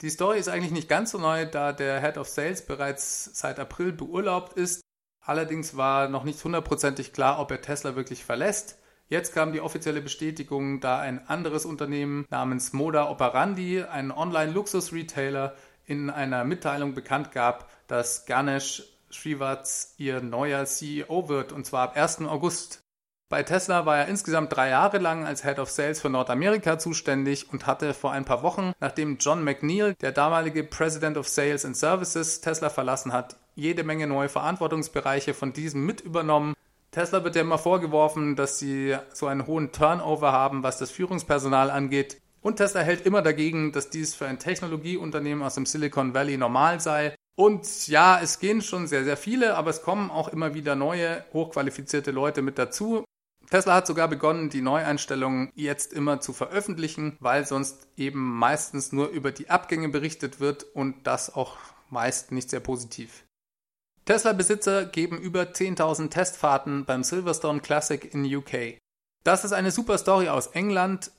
Die 0.00 0.10
Story 0.10 0.38
ist 0.38 0.48
eigentlich 0.48 0.72
nicht 0.72 0.88
ganz 0.88 1.10
so 1.10 1.18
neu, 1.18 1.46
da 1.46 1.72
der 1.72 2.00
Head 2.00 2.18
of 2.18 2.28
Sales 2.28 2.64
bereits 2.64 3.30
seit 3.34 3.58
April 3.58 3.92
beurlaubt 3.92 4.52
ist. 4.52 4.80
Allerdings 5.20 5.76
war 5.76 6.08
noch 6.08 6.24
nicht 6.24 6.42
hundertprozentig 6.42 7.12
klar, 7.12 7.40
ob 7.40 7.50
er 7.50 7.60
Tesla 7.60 7.96
wirklich 7.96 8.24
verlässt. 8.24 8.78
Jetzt 9.08 9.34
kam 9.34 9.52
die 9.52 9.60
offizielle 9.60 10.02
Bestätigung, 10.02 10.80
da 10.80 10.98
ein 11.00 11.26
anderes 11.28 11.64
Unternehmen 11.64 12.26
namens 12.30 12.72
Moda 12.72 13.10
Operandi, 13.10 13.82
ein 13.82 14.12
Online-Luxus-Retailer, 14.12 15.56
in 15.86 16.10
einer 16.10 16.44
Mitteilung 16.44 16.94
bekannt 16.94 17.32
gab, 17.32 17.70
dass 17.88 18.26
Ganesh 18.26 18.82
Srivatsa 19.10 19.94
ihr 19.96 20.20
neuer 20.20 20.66
CEO 20.66 21.30
wird, 21.30 21.52
und 21.52 21.64
zwar 21.64 21.84
ab 21.88 21.96
1. 21.96 22.20
August. 22.20 22.82
Bei 23.30 23.42
Tesla 23.42 23.84
war 23.84 23.98
er 23.98 24.08
insgesamt 24.08 24.56
drei 24.56 24.70
Jahre 24.70 24.96
lang 24.96 25.26
als 25.26 25.44
Head 25.44 25.58
of 25.58 25.70
Sales 25.70 26.00
für 26.00 26.08
Nordamerika 26.08 26.78
zuständig 26.78 27.52
und 27.52 27.66
hatte 27.66 27.92
vor 27.92 28.10
ein 28.10 28.24
paar 28.24 28.42
Wochen, 28.42 28.72
nachdem 28.80 29.18
John 29.18 29.44
McNeil, 29.44 29.94
der 30.00 30.12
damalige 30.12 30.64
President 30.64 31.18
of 31.18 31.28
Sales 31.28 31.66
and 31.66 31.76
Services, 31.76 32.40
Tesla 32.40 32.70
verlassen 32.70 33.12
hat, 33.12 33.36
jede 33.54 33.84
Menge 33.84 34.06
neue 34.06 34.30
Verantwortungsbereiche 34.30 35.34
von 35.34 35.52
diesem 35.52 35.84
mit 35.84 36.00
übernommen. 36.00 36.54
Tesla 36.90 37.22
wird 37.22 37.36
ja 37.36 37.42
immer 37.42 37.58
vorgeworfen, 37.58 38.34
dass 38.34 38.58
sie 38.58 38.96
so 39.12 39.26
einen 39.26 39.46
hohen 39.46 39.72
Turnover 39.72 40.32
haben, 40.32 40.62
was 40.62 40.78
das 40.78 40.90
Führungspersonal 40.90 41.70
angeht. 41.70 42.22
Und 42.40 42.56
Tesla 42.56 42.80
hält 42.80 43.04
immer 43.04 43.20
dagegen, 43.20 43.72
dass 43.72 43.90
dies 43.90 44.14
für 44.14 44.26
ein 44.26 44.38
Technologieunternehmen 44.38 45.44
aus 45.44 45.54
dem 45.54 45.66
Silicon 45.66 46.14
Valley 46.14 46.38
normal 46.38 46.80
sei. 46.80 47.14
Und 47.36 47.88
ja, 47.88 48.18
es 48.22 48.40
gehen 48.40 48.62
schon 48.62 48.86
sehr, 48.86 49.04
sehr 49.04 49.16
viele, 49.16 49.54
aber 49.56 49.68
es 49.68 49.82
kommen 49.82 50.10
auch 50.10 50.28
immer 50.28 50.54
wieder 50.54 50.74
neue, 50.74 51.24
hochqualifizierte 51.34 52.10
Leute 52.10 52.40
mit 52.40 52.58
dazu. 52.58 53.04
Tesla 53.50 53.76
hat 53.76 53.86
sogar 53.86 54.08
begonnen, 54.08 54.50
die 54.50 54.60
Neueinstellungen 54.60 55.50
jetzt 55.54 55.92
immer 55.92 56.20
zu 56.20 56.32
veröffentlichen, 56.32 57.16
weil 57.20 57.46
sonst 57.46 57.88
eben 57.96 58.36
meistens 58.38 58.92
nur 58.92 59.08
über 59.08 59.32
die 59.32 59.48
Abgänge 59.48 59.88
berichtet 59.88 60.38
wird 60.38 60.64
und 60.74 61.06
das 61.06 61.34
auch 61.34 61.56
meist 61.88 62.32
nicht 62.32 62.50
sehr 62.50 62.60
positiv. 62.60 63.24
Tesla-Besitzer 64.04 64.86
geben 64.86 65.18
über 65.18 65.42
10.000 65.42 66.10
Testfahrten 66.10 66.84
beim 66.84 67.02
Silverstone 67.04 67.60
Classic 67.60 68.12
in 68.14 68.24
UK. 68.24 68.78
Das 69.24 69.44
ist 69.44 69.52
eine 69.52 69.70
super 69.70 69.98
Story 69.98 70.28
aus 70.28 70.48
England. 70.48 71.10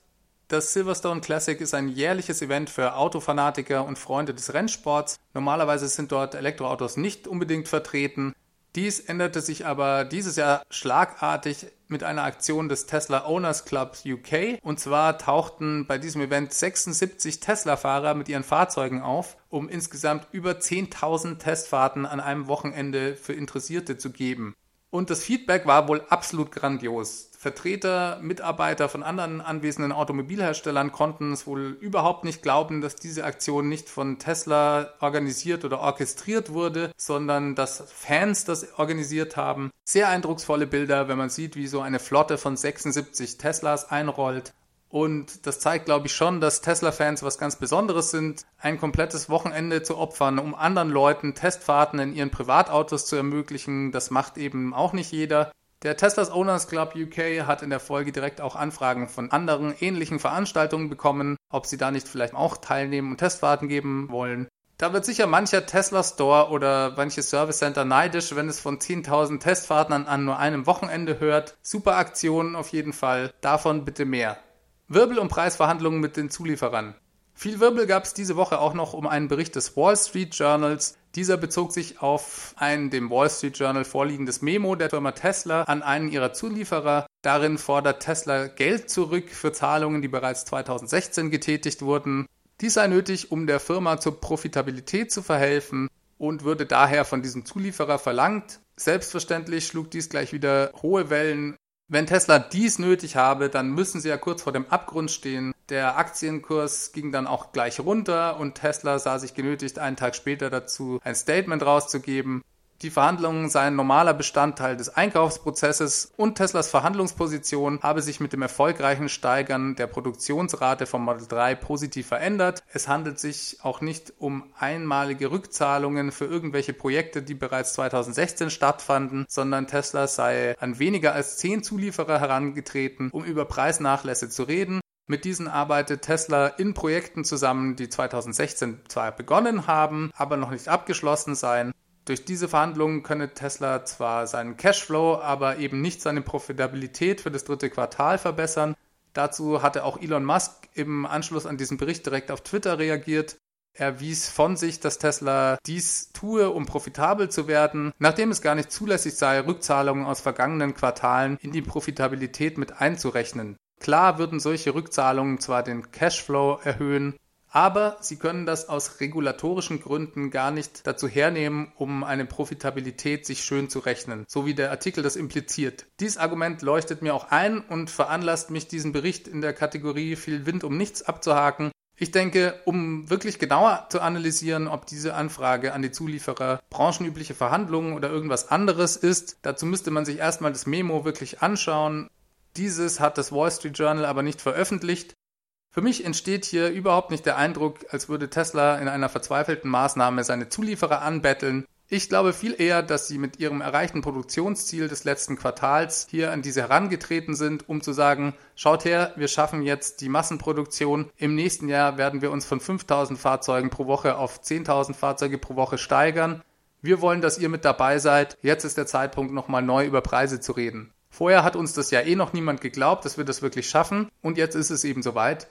Das 0.48 0.72
Silverstone 0.72 1.20
Classic 1.20 1.60
ist 1.60 1.74
ein 1.74 1.88
jährliches 1.88 2.42
Event 2.42 2.70
für 2.70 2.96
Autofanatiker 2.96 3.84
und 3.84 3.98
Freunde 3.98 4.34
des 4.34 4.52
Rennsports. 4.52 5.16
Normalerweise 5.34 5.86
sind 5.86 6.10
dort 6.10 6.34
Elektroautos 6.34 6.96
nicht 6.96 7.28
unbedingt 7.28 7.68
vertreten. 7.68 8.32
Dies 8.76 9.00
änderte 9.00 9.40
sich 9.40 9.66
aber 9.66 10.04
dieses 10.04 10.36
Jahr 10.36 10.62
schlagartig 10.70 11.66
mit 11.88 12.04
einer 12.04 12.22
Aktion 12.22 12.68
des 12.68 12.86
Tesla 12.86 13.26
Owners 13.26 13.64
Clubs 13.64 14.04
UK. 14.06 14.60
Und 14.62 14.78
zwar 14.78 15.18
tauchten 15.18 15.86
bei 15.86 15.98
diesem 15.98 16.22
Event 16.22 16.52
76 16.52 17.40
Tesla-Fahrer 17.40 18.14
mit 18.14 18.28
ihren 18.28 18.44
Fahrzeugen 18.44 19.02
auf, 19.02 19.36
um 19.48 19.68
insgesamt 19.68 20.28
über 20.30 20.52
10.000 20.52 21.38
Testfahrten 21.38 22.06
an 22.06 22.20
einem 22.20 22.46
Wochenende 22.46 23.16
für 23.16 23.32
Interessierte 23.32 23.98
zu 23.98 24.10
geben. 24.10 24.54
Und 24.90 25.10
das 25.10 25.24
Feedback 25.24 25.66
war 25.66 25.88
wohl 25.88 26.02
absolut 26.08 26.52
grandios. 26.52 27.29
Vertreter, 27.42 28.18
Mitarbeiter 28.20 28.90
von 28.90 29.02
anderen 29.02 29.40
anwesenden 29.40 29.92
Automobilherstellern 29.92 30.92
konnten 30.92 31.32
es 31.32 31.46
wohl 31.46 31.78
überhaupt 31.80 32.22
nicht 32.22 32.42
glauben, 32.42 32.82
dass 32.82 32.96
diese 32.96 33.24
Aktion 33.24 33.66
nicht 33.66 33.88
von 33.88 34.18
Tesla 34.18 34.90
organisiert 35.00 35.64
oder 35.64 35.80
orchestriert 35.80 36.52
wurde, 36.52 36.92
sondern 36.98 37.54
dass 37.54 37.82
Fans 37.94 38.44
das 38.44 38.78
organisiert 38.78 39.38
haben. 39.38 39.70
Sehr 39.84 40.10
eindrucksvolle 40.10 40.66
Bilder, 40.66 41.08
wenn 41.08 41.16
man 41.16 41.30
sieht, 41.30 41.56
wie 41.56 41.66
so 41.66 41.80
eine 41.80 41.98
Flotte 41.98 42.36
von 42.36 42.58
76 42.58 43.38
Teslas 43.38 43.90
einrollt. 43.90 44.52
Und 44.90 45.46
das 45.46 45.60
zeigt, 45.60 45.86
glaube 45.86 46.08
ich, 46.08 46.12
schon, 46.14 46.42
dass 46.42 46.60
Tesla-Fans 46.60 47.22
was 47.22 47.38
ganz 47.38 47.56
Besonderes 47.56 48.10
sind, 48.10 48.44
ein 48.58 48.78
komplettes 48.78 49.30
Wochenende 49.30 49.82
zu 49.82 49.96
opfern, 49.96 50.38
um 50.38 50.54
anderen 50.54 50.90
Leuten 50.90 51.34
Testfahrten 51.34 52.00
in 52.00 52.14
ihren 52.14 52.30
Privatautos 52.30 53.06
zu 53.06 53.16
ermöglichen. 53.16 53.92
Das 53.92 54.10
macht 54.10 54.36
eben 54.36 54.74
auch 54.74 54.92
nicht 54.92 55.10
jeder. 55.10 55.52
Der 55.82 55.96
Teslas 55.96 56.30
Owners 56.30 56.68
Club 56.68 56.94
UK 56.94 57.46
hat 57.46 57.62
in 57.62 57.70
der 57.70 57.80
Folge 57.80 58.12
direkt 58.12 58.42
auch 58.42 58.54
Anfragen 58.54 59.08
von 59.08 59.30
anderen 59.30 59.74
ähnlichen 59.80 60.18
Veranstaltungen 60.18 60.90
bekommen, 60.90 61.38
ob 61.48 61.64
sie 61.64 61.78
da 61.78 61.90
nicht 61.90 62.06
vielleicht 62.06 62.34
auch 62.34 62.58
teilnehmen 62.58 63.12
und 63.12 63.16
Testfahrten 63.16 63.66
geben 63.66 64.10
wollen. 64.10 64.46
Da 64.76 64.92
wird 64.92 65.06
sicher 65.06 65.26
mancher 65.26 65.64
Tesla 65.64 66.02
Store 66.02 66.50
oder 66.50 66.92
manches 66.98 67.30
Service 67.30 67.58
Center 67.58 67.86
neidisch, 67.86 68.36
wenn 68.36 68.48
es 68.50 68.60
von 68.60 68.78
10.000 68.78 69.40
Testfahrten 69.40 70.06
an 70.06 70.24
nur 70.26 70.38
einem 70.38 70.66
Wochenende 70.66 71.18
hört. 71.18 71.56
Super 71.62 71.96
Aktionen 71.96 72.56
auf 72.56 72.68
jeden 72.68 72.92
Fall. 72.92 73.32
Davon 73.40 73.86
bitte 73.86 74.04
mehr. 74.04 74.36
Wirbel- 74.88 75.18
und 75.18 75.28
Preisverhandlungen 75.28 76.00
mit 76.00 76.18
den 76.18 76.28
Zulieferern. 76.28 76.94
Viel 77.42 77.58
Wirbel 77.58 77.86
gab 77.86 78.04
es 78.04 78.12
diese 78.12 78.36
Woche 78.36 78.60
auch 78.60 78.74
noch 78.74 78.92
um 78.92 79.06
einen 79.06 79.28
Bericht 79.28 79.56
des 79.56 79.74
Wall 79.74 79.96
Street 79.96 80.34
Journals. 80.34 80.98
Dieser 81.14 81.38
bezog 81.38 81.72
sich 81.72 82.02
auf 82.02 82.52
ein 82.56 82.90
dem 82.90 83.08
Wall 83.08 83.30
Street 83.30 83.56
Journal 83.56 83.86
vorliegendes 83.86 84.42
Memo 84.42 84.74
der 84.74 84.90
Firma 84.90 85.12
Tesla 85.12 85.62
an 85.62 85.82
einen 85.82 86.10
ihrer 86.10 86.34
Zulieferer. 86.34 87.06
Darin 87.22 87.56
fordert 87.56 88.02
Tesla 88.02 88.48
Geld 88.48 88.90
zurück 88.90 89.30
für 89.30 89.52
Zahlungen, 89.52 90.02
die 90.02 90.08
bereits 90.08 90.44
2016 90.44 91.30
getätigt 91.30 91.80
wurden. 91.80 92.26
Dies 92.60 92.74
sei 92.74 92.88
nötig, 92.88 93.32
um 93.32 93.46
der 93.46 93.58
Firma 93.58 93.98
zur 93.98 94.20
Profitabilität 94.20 95.10
zu 95.10 95.22
verhelfen 95.22 95.88
und 96.18 96.44
würde 96.44 96.66
daher 96.66 97.06
von 97.06 97.22
diesem 97.22 97.46
Zulieferer 97.46 97.98
verlangt. 97.98 98.60
Selbstverständlich 98.76 99.66
schlug 99.66 99.90
dies 99.90 100.10
gleich 100.10 100.34
wieder 100.34 100.72
hohe 100.82 101.08
Wellen 101.08 101.56
wenn 101.90 102.06
Tesla 102.06 102.38
dies 102.38 102.78
nötig 102.78 103.16
habe, 103.16 103.50
dann 103.50 103.72
müssen 103.72 104.00
sie 104.00 104.08
ja 104.08 104.16
kurz 104.16 104.42
vor 104.42 104.52
dem 104.52 104.66
Abgrund 104.70 105.10
stehen. 105.10 105.52
Der 105.68 105.98
Aktienkurs 105.98 106.92
ging 106.92 107.10
dann 107.10 107.26
auch 107.26 107.50
gleich 107.50 107.80
runter 107.80 108.38
und 108.38 108.54
Tesla 108.54 109.00
sah 109.00 109.18
sich 109.18 109.34
genötigt, 109.34 109.80
einen 109.80 109.96
Tag 109.96 110.14
später 110.14 110.50
dazu 110.50 111.00
ein 111.02 111.16
Statement 111.16 111.64
rauszugeben. 111.64 112.42
Die 112.82 112.88
Verhandlungen 112.88 113.50
seien 113.50 113.76
normaler 113.76 114.14
Bestandteil 114.14 114.74
des 114.74 114.88
Einkaufsprozesses 114.88 116.14
und 116.16 116.36
Teslas 116.36 116.70
Verhandlungsposition 116.70 117.80
habe 117.82 118.00
sich 118.00 118.20
mit 118.20 118.32
dem 118.32 118.40
erfolgreichen 118.40 119.10
Steigern 119.10 119.76
der 119.76 119.86
Produktionsrate 119.86 120.86
vom 120.86 121.04
Model 121.04 121.26
3 121.28 121.56
positiv 121.56 122.06
verändert. 122.06 122.62
Es 122.72 122.88
handelt 122.88 123.18
sich 123.18 123.58
auch 123.62 123.82
nicht 123.82 124.14
um 124.18 124.44
einmalige 124.58 125.30
Rückzahlungen 125.30 126.10
für 126.10 126.24
irgendwelche 126.24 126.72
Projekte, 126.72 127.20
die 127.22 127.34
bereits 127.34 127.74
2016 127.74 128.48
stattfanden, 128.48 129.26
sondern 129.28 129.66
Tesla 129.66 130.06
sei 130.06 130.56
an 130.58 130.78
weniger 130.78 131.12
als 131.12 131.36
zehn 131.36 131.62
Zulieferer 131.62 132.18
herangetreten, 132.18 133.10
um 133.10 133.24
über 133.24 133.44
Preisnachlässe 133.44 134.30
zu 134.30 134.44
reden. 134.44 134.80
Mit 135.06 135.26
diesen 135.26 135.48
arbeitet 135.48 136.02
Tesla 136.02 136.46
in 136.46 136.72
Projekten 136.72 137.24
zusammen, 137.24 137.76
die 137.76 137.90
2016 137.90 138.80
zwar 138.88 139.12
begonnen 139.12 139.66
haben, 139.66 140.12
aber 140.16 140.38
noch 140.38 140.50
nicht 140.50 140.68
abgeschlossen 140.68 141.34
seien. 141.34 141.72
Durch 142.04 142.24
diese 142.24 142.48
Verhandlungen 142.48 143.02
könne 143.02 143.34
Tesla 143.34 143.84
zwar 143.84 144.26
seinen 144.26 144.56
Cashflow, 144.56 145.16
aber 145.16 145.58
eben 145.58 145.80
nicht 145.80 146.02
seine 146.02 146.22
Profitabilität 146.22 147.20
für 147.20 147.30
das 147.30 147.44
dritte 147.44 147.70
Quartal 147.70 148.18
verbessern. 148.18 148.74
Dazu 149.12 149.62
hatte 149.62 149.84
auch 149.84 150.00
Elon 150.00 150.24
Musk 150.24 150.68
im 150.74 151.04
Anschluss 151.04 151.46
an 151.46 151.56
diesen 151.56 151.76
Bericht 151.76 152.06
direkt 152.06 152.30
auf 152.30 152.42
Twitter 152.42 152.78
reagiert. 152.78 153.36
Er 153.72 154.00
wies 154.00 154.28
von 154.28 154.56
sich, 154.56 154.80
dass 154.80 154.98
Tesla 154.98 155.58
dies 155.66 156.10
tue, 156.12 156.50
um 156.50 156.66
profitabel 156.66 157.28
zu 157.28 157.46
werden, 157.46 157.92
nachdem 157.98 158.30
es 158.30 158.42
gar 158.42 158.54
nicht 158.54 158.72
zulässig 158.72 159.14
sei, 159.14 159.40
Rückzahlungen 159.40 160.06
aus 160.06 160.20
vergangenen 160.20 160.74
Quartalen 160.74 161.38
in 161.40 161.52
die 161.52 161.62
Profitabilität 161.62 162.58
mit 162.58 162.80
einzurechnen. 162.80 163.56
Klar 163.78 164.18
würden 164.18 164.40
solche 164.40 164.74
Rückzahlungen 164.74 165.38
zwar 165.38 165.62
den 165.62 165.90
Cashflow 165.90 166.60
erhöhen, 166.62 167.14
aber 167.50 167.98
sie 168.00 168.16
können 168.16 168.46
das 168.46 168.68
aus 168.68 169.00
regulatorischen 169.00 169.80
Gründen 169.80 170.30
gar 170.30 170.50
nicht 170.50 170.86
dazu 170.86 171.08
hernehmen, 171.08 171.72
um 171.76 172.04
eine 172.04 172.24
Profitabilität 172.24 173.26
sich 173.26 173.44
schön 173.44 173.68
zu 173.68 173.80
rechnen, 173.80 174.24
so 174.28 174.46
wie 174.46 174.54
der 174.54 174.70
Artikel 174.70 175.02
das 175.02 175.16
impliziert. 175.16 175.86
Dies 175.98 176.16
Argument 176.16 176.62
leuchtet 176.62 177.02
mir 177.02 177.14
auch 177.14 177.30
ein 177.30 177.60
und 177.60 177.90
veranlasst 177.90 178.50
mich, 178.50 178.68
diesen 178.68 178.92
Bericht 178.92 179.28
in 179.28 179.40
der 179.40 179.52
Kategorie 179.52 180.16
viel 180.16 180.46
Wind 180.46 180.64
um 180.64 180.76
nichts 180.76 181.02
abzuhaken. 181.02 181.72
Ich 182.02 182.12
denke, 182.12 182.58
um 182.64 183.10
wirklich 183.10 183.38
genauer 183.38 183.88
zu 183.90 184.00
analysieren, 184.00 184.68
ob 184.68 184.86
diese 184.86 185.12
Anfrage 185.14 185.74
an 185.74 185.82
die 185.82 185.90
Zulieferer 185.90 186.60
branchenübliche 186.70 187.34
Verhandlungen 187.34 187.92
oder 187.92 188.08
irgendwas 188.08 188.48
anderes 188.48 188.96
ist, 188.96 189.36
dazu 189.42 189.66
müsste 189.66 189.90
man 189.90 190.06
sich 190.06 190.16
erstmal 190.16 190.50
das 190.50 190.64
Memo 190.64 191.04
wirklich 191.04 191.42
anschauen. 191.42 192.08
Dieses 192.56 193.00
hat 193.00 193.18
das 193.18 193.32
Wall 193.32 193.50
Street 193.50 193.76
Journal 193.78 194.06
aber 194.06 194.22
nicht 194.22 194.40
veröffentlicht. 194.40 195.14
Für 195.72 195.82
mich 195.82 196.04
entsteht 196.04 196.44
hier 196.44 196.70
überhaupt 196.70 197.12
nicht 197.12 197.24
der 197.26 197.36
Eindruck, 197.36 197.78
als 197.90 198.08
würde 198.08 198.28
Tesla 198.28 198.78
in 198.78 198.88
einer 198.88 199.08
verzweifelten 199.08 199.70
Maßnahme 199.70 200.24
seine 200.24 200.48
Zulieferer 200.48 201.02
anbetteln. 201.02 201.64
Ich 201.88 202.08
glaube 202.08 202.32
viel 202.32 202.60
eher, 202.60 202.82
dass 202.82 203.06
sie 203.06 203.18
mit 203.18 203.38
ihrem 203.38 203.60
erreichten 203.60 204.00
Produktionsziel 204.00 204.88
des 204.88 205.04
letzten 205.04 205.36
Quartals 205.36 206.08
hier 206.10 206.32
an 206.32 206.42
diese 206.42 206.62
herangetreten 206.62 207.36
sind, 207.36 207.68
um 207.68 207.82
zu 207.82 207.92
sagen, 207.92 208.34
schaut 208.56 208.84
her, 208.84 209.12
wir 209.14 209.28
schaffen 209.28 209.62
jetzt 209.62 210.00
die 210.00 210.08
Massenproduktion. 210.08 211.08
Im 211.16 211.36
nächsten 211.36 211.68
Jahr 211.68 211.98
werden 211.98 212.20
wir 212.20 212.32
uns 212.32 212.44
von 212.44 212.58
5000 212.58 213.16
Fahrzeugen 213.16 213.70
pro 213.70 213.86
Woche 213.86 214.16
auf 214.16 214.40
10.000 214.40 214.94
Fahrzeuge 214.94 215.38
pro 215.38 215.54
Woche 215.54 215.78
steigern. 215.78 216.42
Wir 216.82 217.00
wollen, 217.00 217.20
dass 217.20 217.38
ihr 217.38 217.48
mit 217.48 217.64
dabei 217.64 217.98
seid. 218.00 218.38
Jetzt 218.42 218.64
ist 218.64 218.76
der 218.76 218.86
Zeitpunkt, 218.86 219.32
nochmal 219.32 219.62
neu 219.62 219.86
über 219.86 220.00
Preise 220.00 220.40
zu 220.40 220.50
reden. 220.50 220.92
Vorher 221.10 221.44
hat 221.44 221.54
uns 221.54 221.74
das 221.74 221.92
ja 221.92 222.00
eh 222.00 222.16
noch 222.16 222.32
niemand 222.32 222.60
geglaubt, 222.60 223.04
dass 223.04 223.18
wir 223.18 223.24
das 223.24 223.42
wirklich 223.42 223.68
schaffen. 223.68 224.08
Und 224.20 224.36
jetzt 224.36 224.54
ist 224.56 224.70
es 224.70 224.82
eben 224.82 225.02
soweit. 225.02 225.48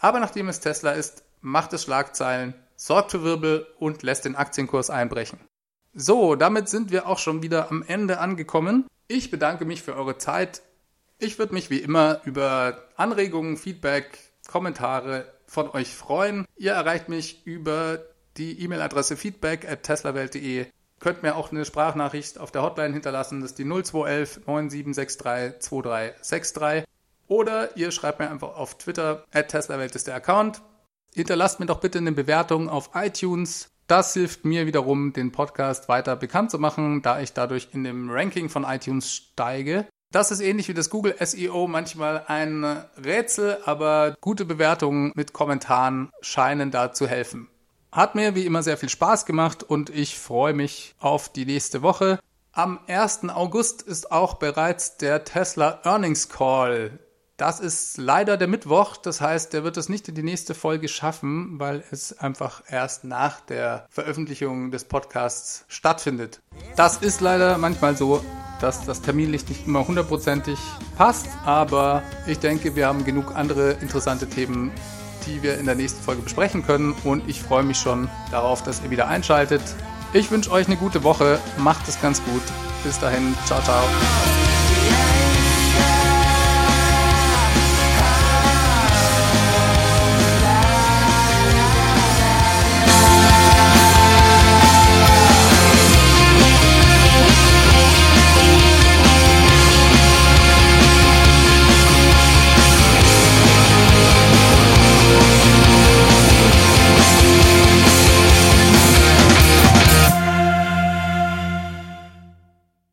Aber 0.00 0.18
nachdem 0.18 0.48
es 0.48 0.60
Tesla 0.60 0.92
ist, 0.92 1.22
macht 1.42 1.72
es 1.72 1.84
Schlagzeilen, 1.84 2.54
sorgt 2.74 3.12
für 3.12 3.22
Wirbel 3.22 3.66
und 3.78 4.02
lässt 4.02 4.24
den 4.24 4.34
Aktienkurs 4.34 4.90
einbrechen. 4.90 5.38
So, 5.92 6.34
damit 6.34 6.68
sind 6.68 6.90
wir 6.90 7.06
auch 7.06 7.18
schon 7.18 7.42
wieder 7.42 7.70
am 7.70 7.84
Ende 7.86 8.18
angekommen. 8.18 8.86
Ich 9.08 9.30
bedanke 9.30 9.64
mich 9.64 9.82
für 9.82 9.94
eure 9.94 10.18
Zeit. 10.18 10.62
Ich 11.18 11.38
würde 11.38 11.52
mich 11.52 11.68
wie 11.68 11.78
immer 11.78 12.20
über 12.24 12.84
Anregungen, 12.96 13.56
Feedback, 13.56 14.18
Kommentare 14.48 15.26
von 15.46 15.68
euch 15.70 15.94
freuen. 15.94 16.46
Ihr 16.56 16.72
erreicht 16.72 17.08
mich 17.08 17.44
über 17.44 17.98
die 18.36 18.62
E-Mail-Adresse 18.62 19.16
feedback 19.16 19.68
at 19.68 19.82
teslawelt.de. 19.82 20.66
Könnt 21.00 21.22
mir 21.22 21.34
auch 21.34 21.50
eine 21.50 21.64
Sprachnachricht 21.64 22.38
auf 22.38 22.52
der 22.52 22.62
Hotline 22.62 22.92
hinterlassen. 22.92 23.40
Das 23.40 23.50
ist 23.50 23.58
die 23.58 23.64
0211 23.64 24.46
9763 24.46 25.60
2363. 25.60 26.84
Oder 27.30 27.76
ihr 27.76 27.92
schreibt 27.92 28.18
mir 28.18 28.28
einfach 28.28 28.56
auf 28.56 28.76
Twitter, 28.76 29.24
at 29.30 29.48
TeslaWelt 29.48 29.94
ist 29.94 30.08
der 30.08 30.16
Account. 30.16 30.62
Hinterlasst 31.14 31.60
mir 31.60 31.66
doch 31.66 31.78
bitte 31.78 31.98
eine 31.98 32.10
Bewertung 32.10 32.68
auf 32.68 32.90
iTunes. 32.94 33.68
Das 33.86 34.14
hilft 34.14 34.44
mir 34.44 34.66
wiederum, 34.66 35.12
den 35.12 35.30
Podcast 35.30 35.88
weiter 35.88 36.16
bekannt 36.16 36.50
zu 36.50 36.58
machen, 36.58 37.02
da 37.02 37.20
ich 37.20 37.32
dadurch 37.32 37.68
in 37.72 37.84
dem 37.84 38.10
Ranking 38.10 38.48
von 38.48 38.64
iTunes 38.64 39.12
steige. 39.12 39.86
Das 40.10 40.32
ist 40.32 40.40
ähnlich 40.40 40.66
wie 40.66 40.74
das 40.74 40.90
Google 40.90 41.14
SEO 41.20 41.68
manchmal 41.68 42.24
ein 42.26 42.64
Rätsel, 43.04 43.58
aber 43.64 44.16
gute 44.20 44.44
Bewertungen 44.44 45.12
mit 45.14 45.32
Kommentaren 45.32 46.10
scheinen 46.22 46.72
da 46.72 46.92
zu 46.92 47.06
helfen. 47.06 47.48
Hat 47.92 48.16
mir 48.16 48.34
wie 48.34 48.44
immer 48.44 48.64
sehr 48.64 48.76
viel 48.76 48.88
Spaß 48.88 49.24
gemacht 49.24 49.62
und 49.62 49.88
ich 49.88 50.18
freue 50.18 50.52
mich 50.52 50.96
auf 50.98 51.28
die 51.28 51.46
nächste 51.46 51.82
Woche. 51.82 52.18
Am 52.50 52.80
1. 52.88 53.28
August 53.28 53.82
ist 53.82 54.10
auch 54.10 54.34
bereits 54.34 54.96
der 54.96 55.22
Tesla 55.22 55.80
Earnings 55.84 56.28
Call. 56.28 56.98
Das 57.40 57.58
ist 57.58 57.96
leider 57.96 58.36
der 58.36 58.48
Mittwoch, 58.48 58.98
das 58.98 59.22
heißt, 59.22 59.54
der 59.54 59.64
wird 59.64 59.78
es 59.78 59.88
nicht 59.88 60.06
in 60.08 60.14
die 60.14 60.22
nächste 60.22 60.54
Folge 60.54 60.88
schaffen, 60.88 61.58
weil 61.58 61.82
es 61.90 62.18
einfach 62.18 62.62
erst 62.68 63.04
nach 63.04 63.40
der 63.40 63.86
Veröffentlichung 63.88 64.70
des 64.70 64.84
Podcasts 64.84 65.64
stattfindet. 65.66 66.42
Das 66.76 66.98
ist 66.98 67.22
leider 67.22 67.56
manchmal 67.56 67.96
so, 67.96 68.22
dass 68.60 68.84
das 68.84 69.00
Terminlicht 69.00 69.48
nicht 69.48 69.66
immer 69.66 69.88
hundertprozentig 69.88 70.58
passt, 70.98 71.28
aber 71.46 72.02
ich 72.26 72.38
denke, 72.40 72.76
wir 72.76 72.86
haben 72.86 73.06
genug 73.06 73.34
andere 73.34 73.70
interessante 73.70 74.28
Themen, 74.28 74.70
die 75.24 75.42
wir 75.42 75.56
in 75.56 75.64
der 75.64 75.76
nächsten 75.76 76.02
Folge 76.02 76.20
besprechen 76.20 76.62
können 76.66 76.94
und 77.04 77.26
ich 77.26 77.40
freue 77.40 77.62
mich 77.62 77.78
schon 77.78 78.10
darauf, 78.30 78.62
dass 78.62 78.82
ihr 78.82 78.90
wieder 78.90 79.08
einschaltet. 79.08 79.62
Ich 80.12 80.30
wünsche 80.30 80.50
euch 80.50 80.66
eine 80.66 80.76
gute 80.76 81.04
Woche, 81.04 81.38
macht 81.56 81.88
es 81.88 82.02
ganz 82.02 82.22
gut. 82.22 82.42
Bis 82.84 82.98
dahin, 82.98 83.34
ciao, 83.46 83.62
ciao. 83.62 83.82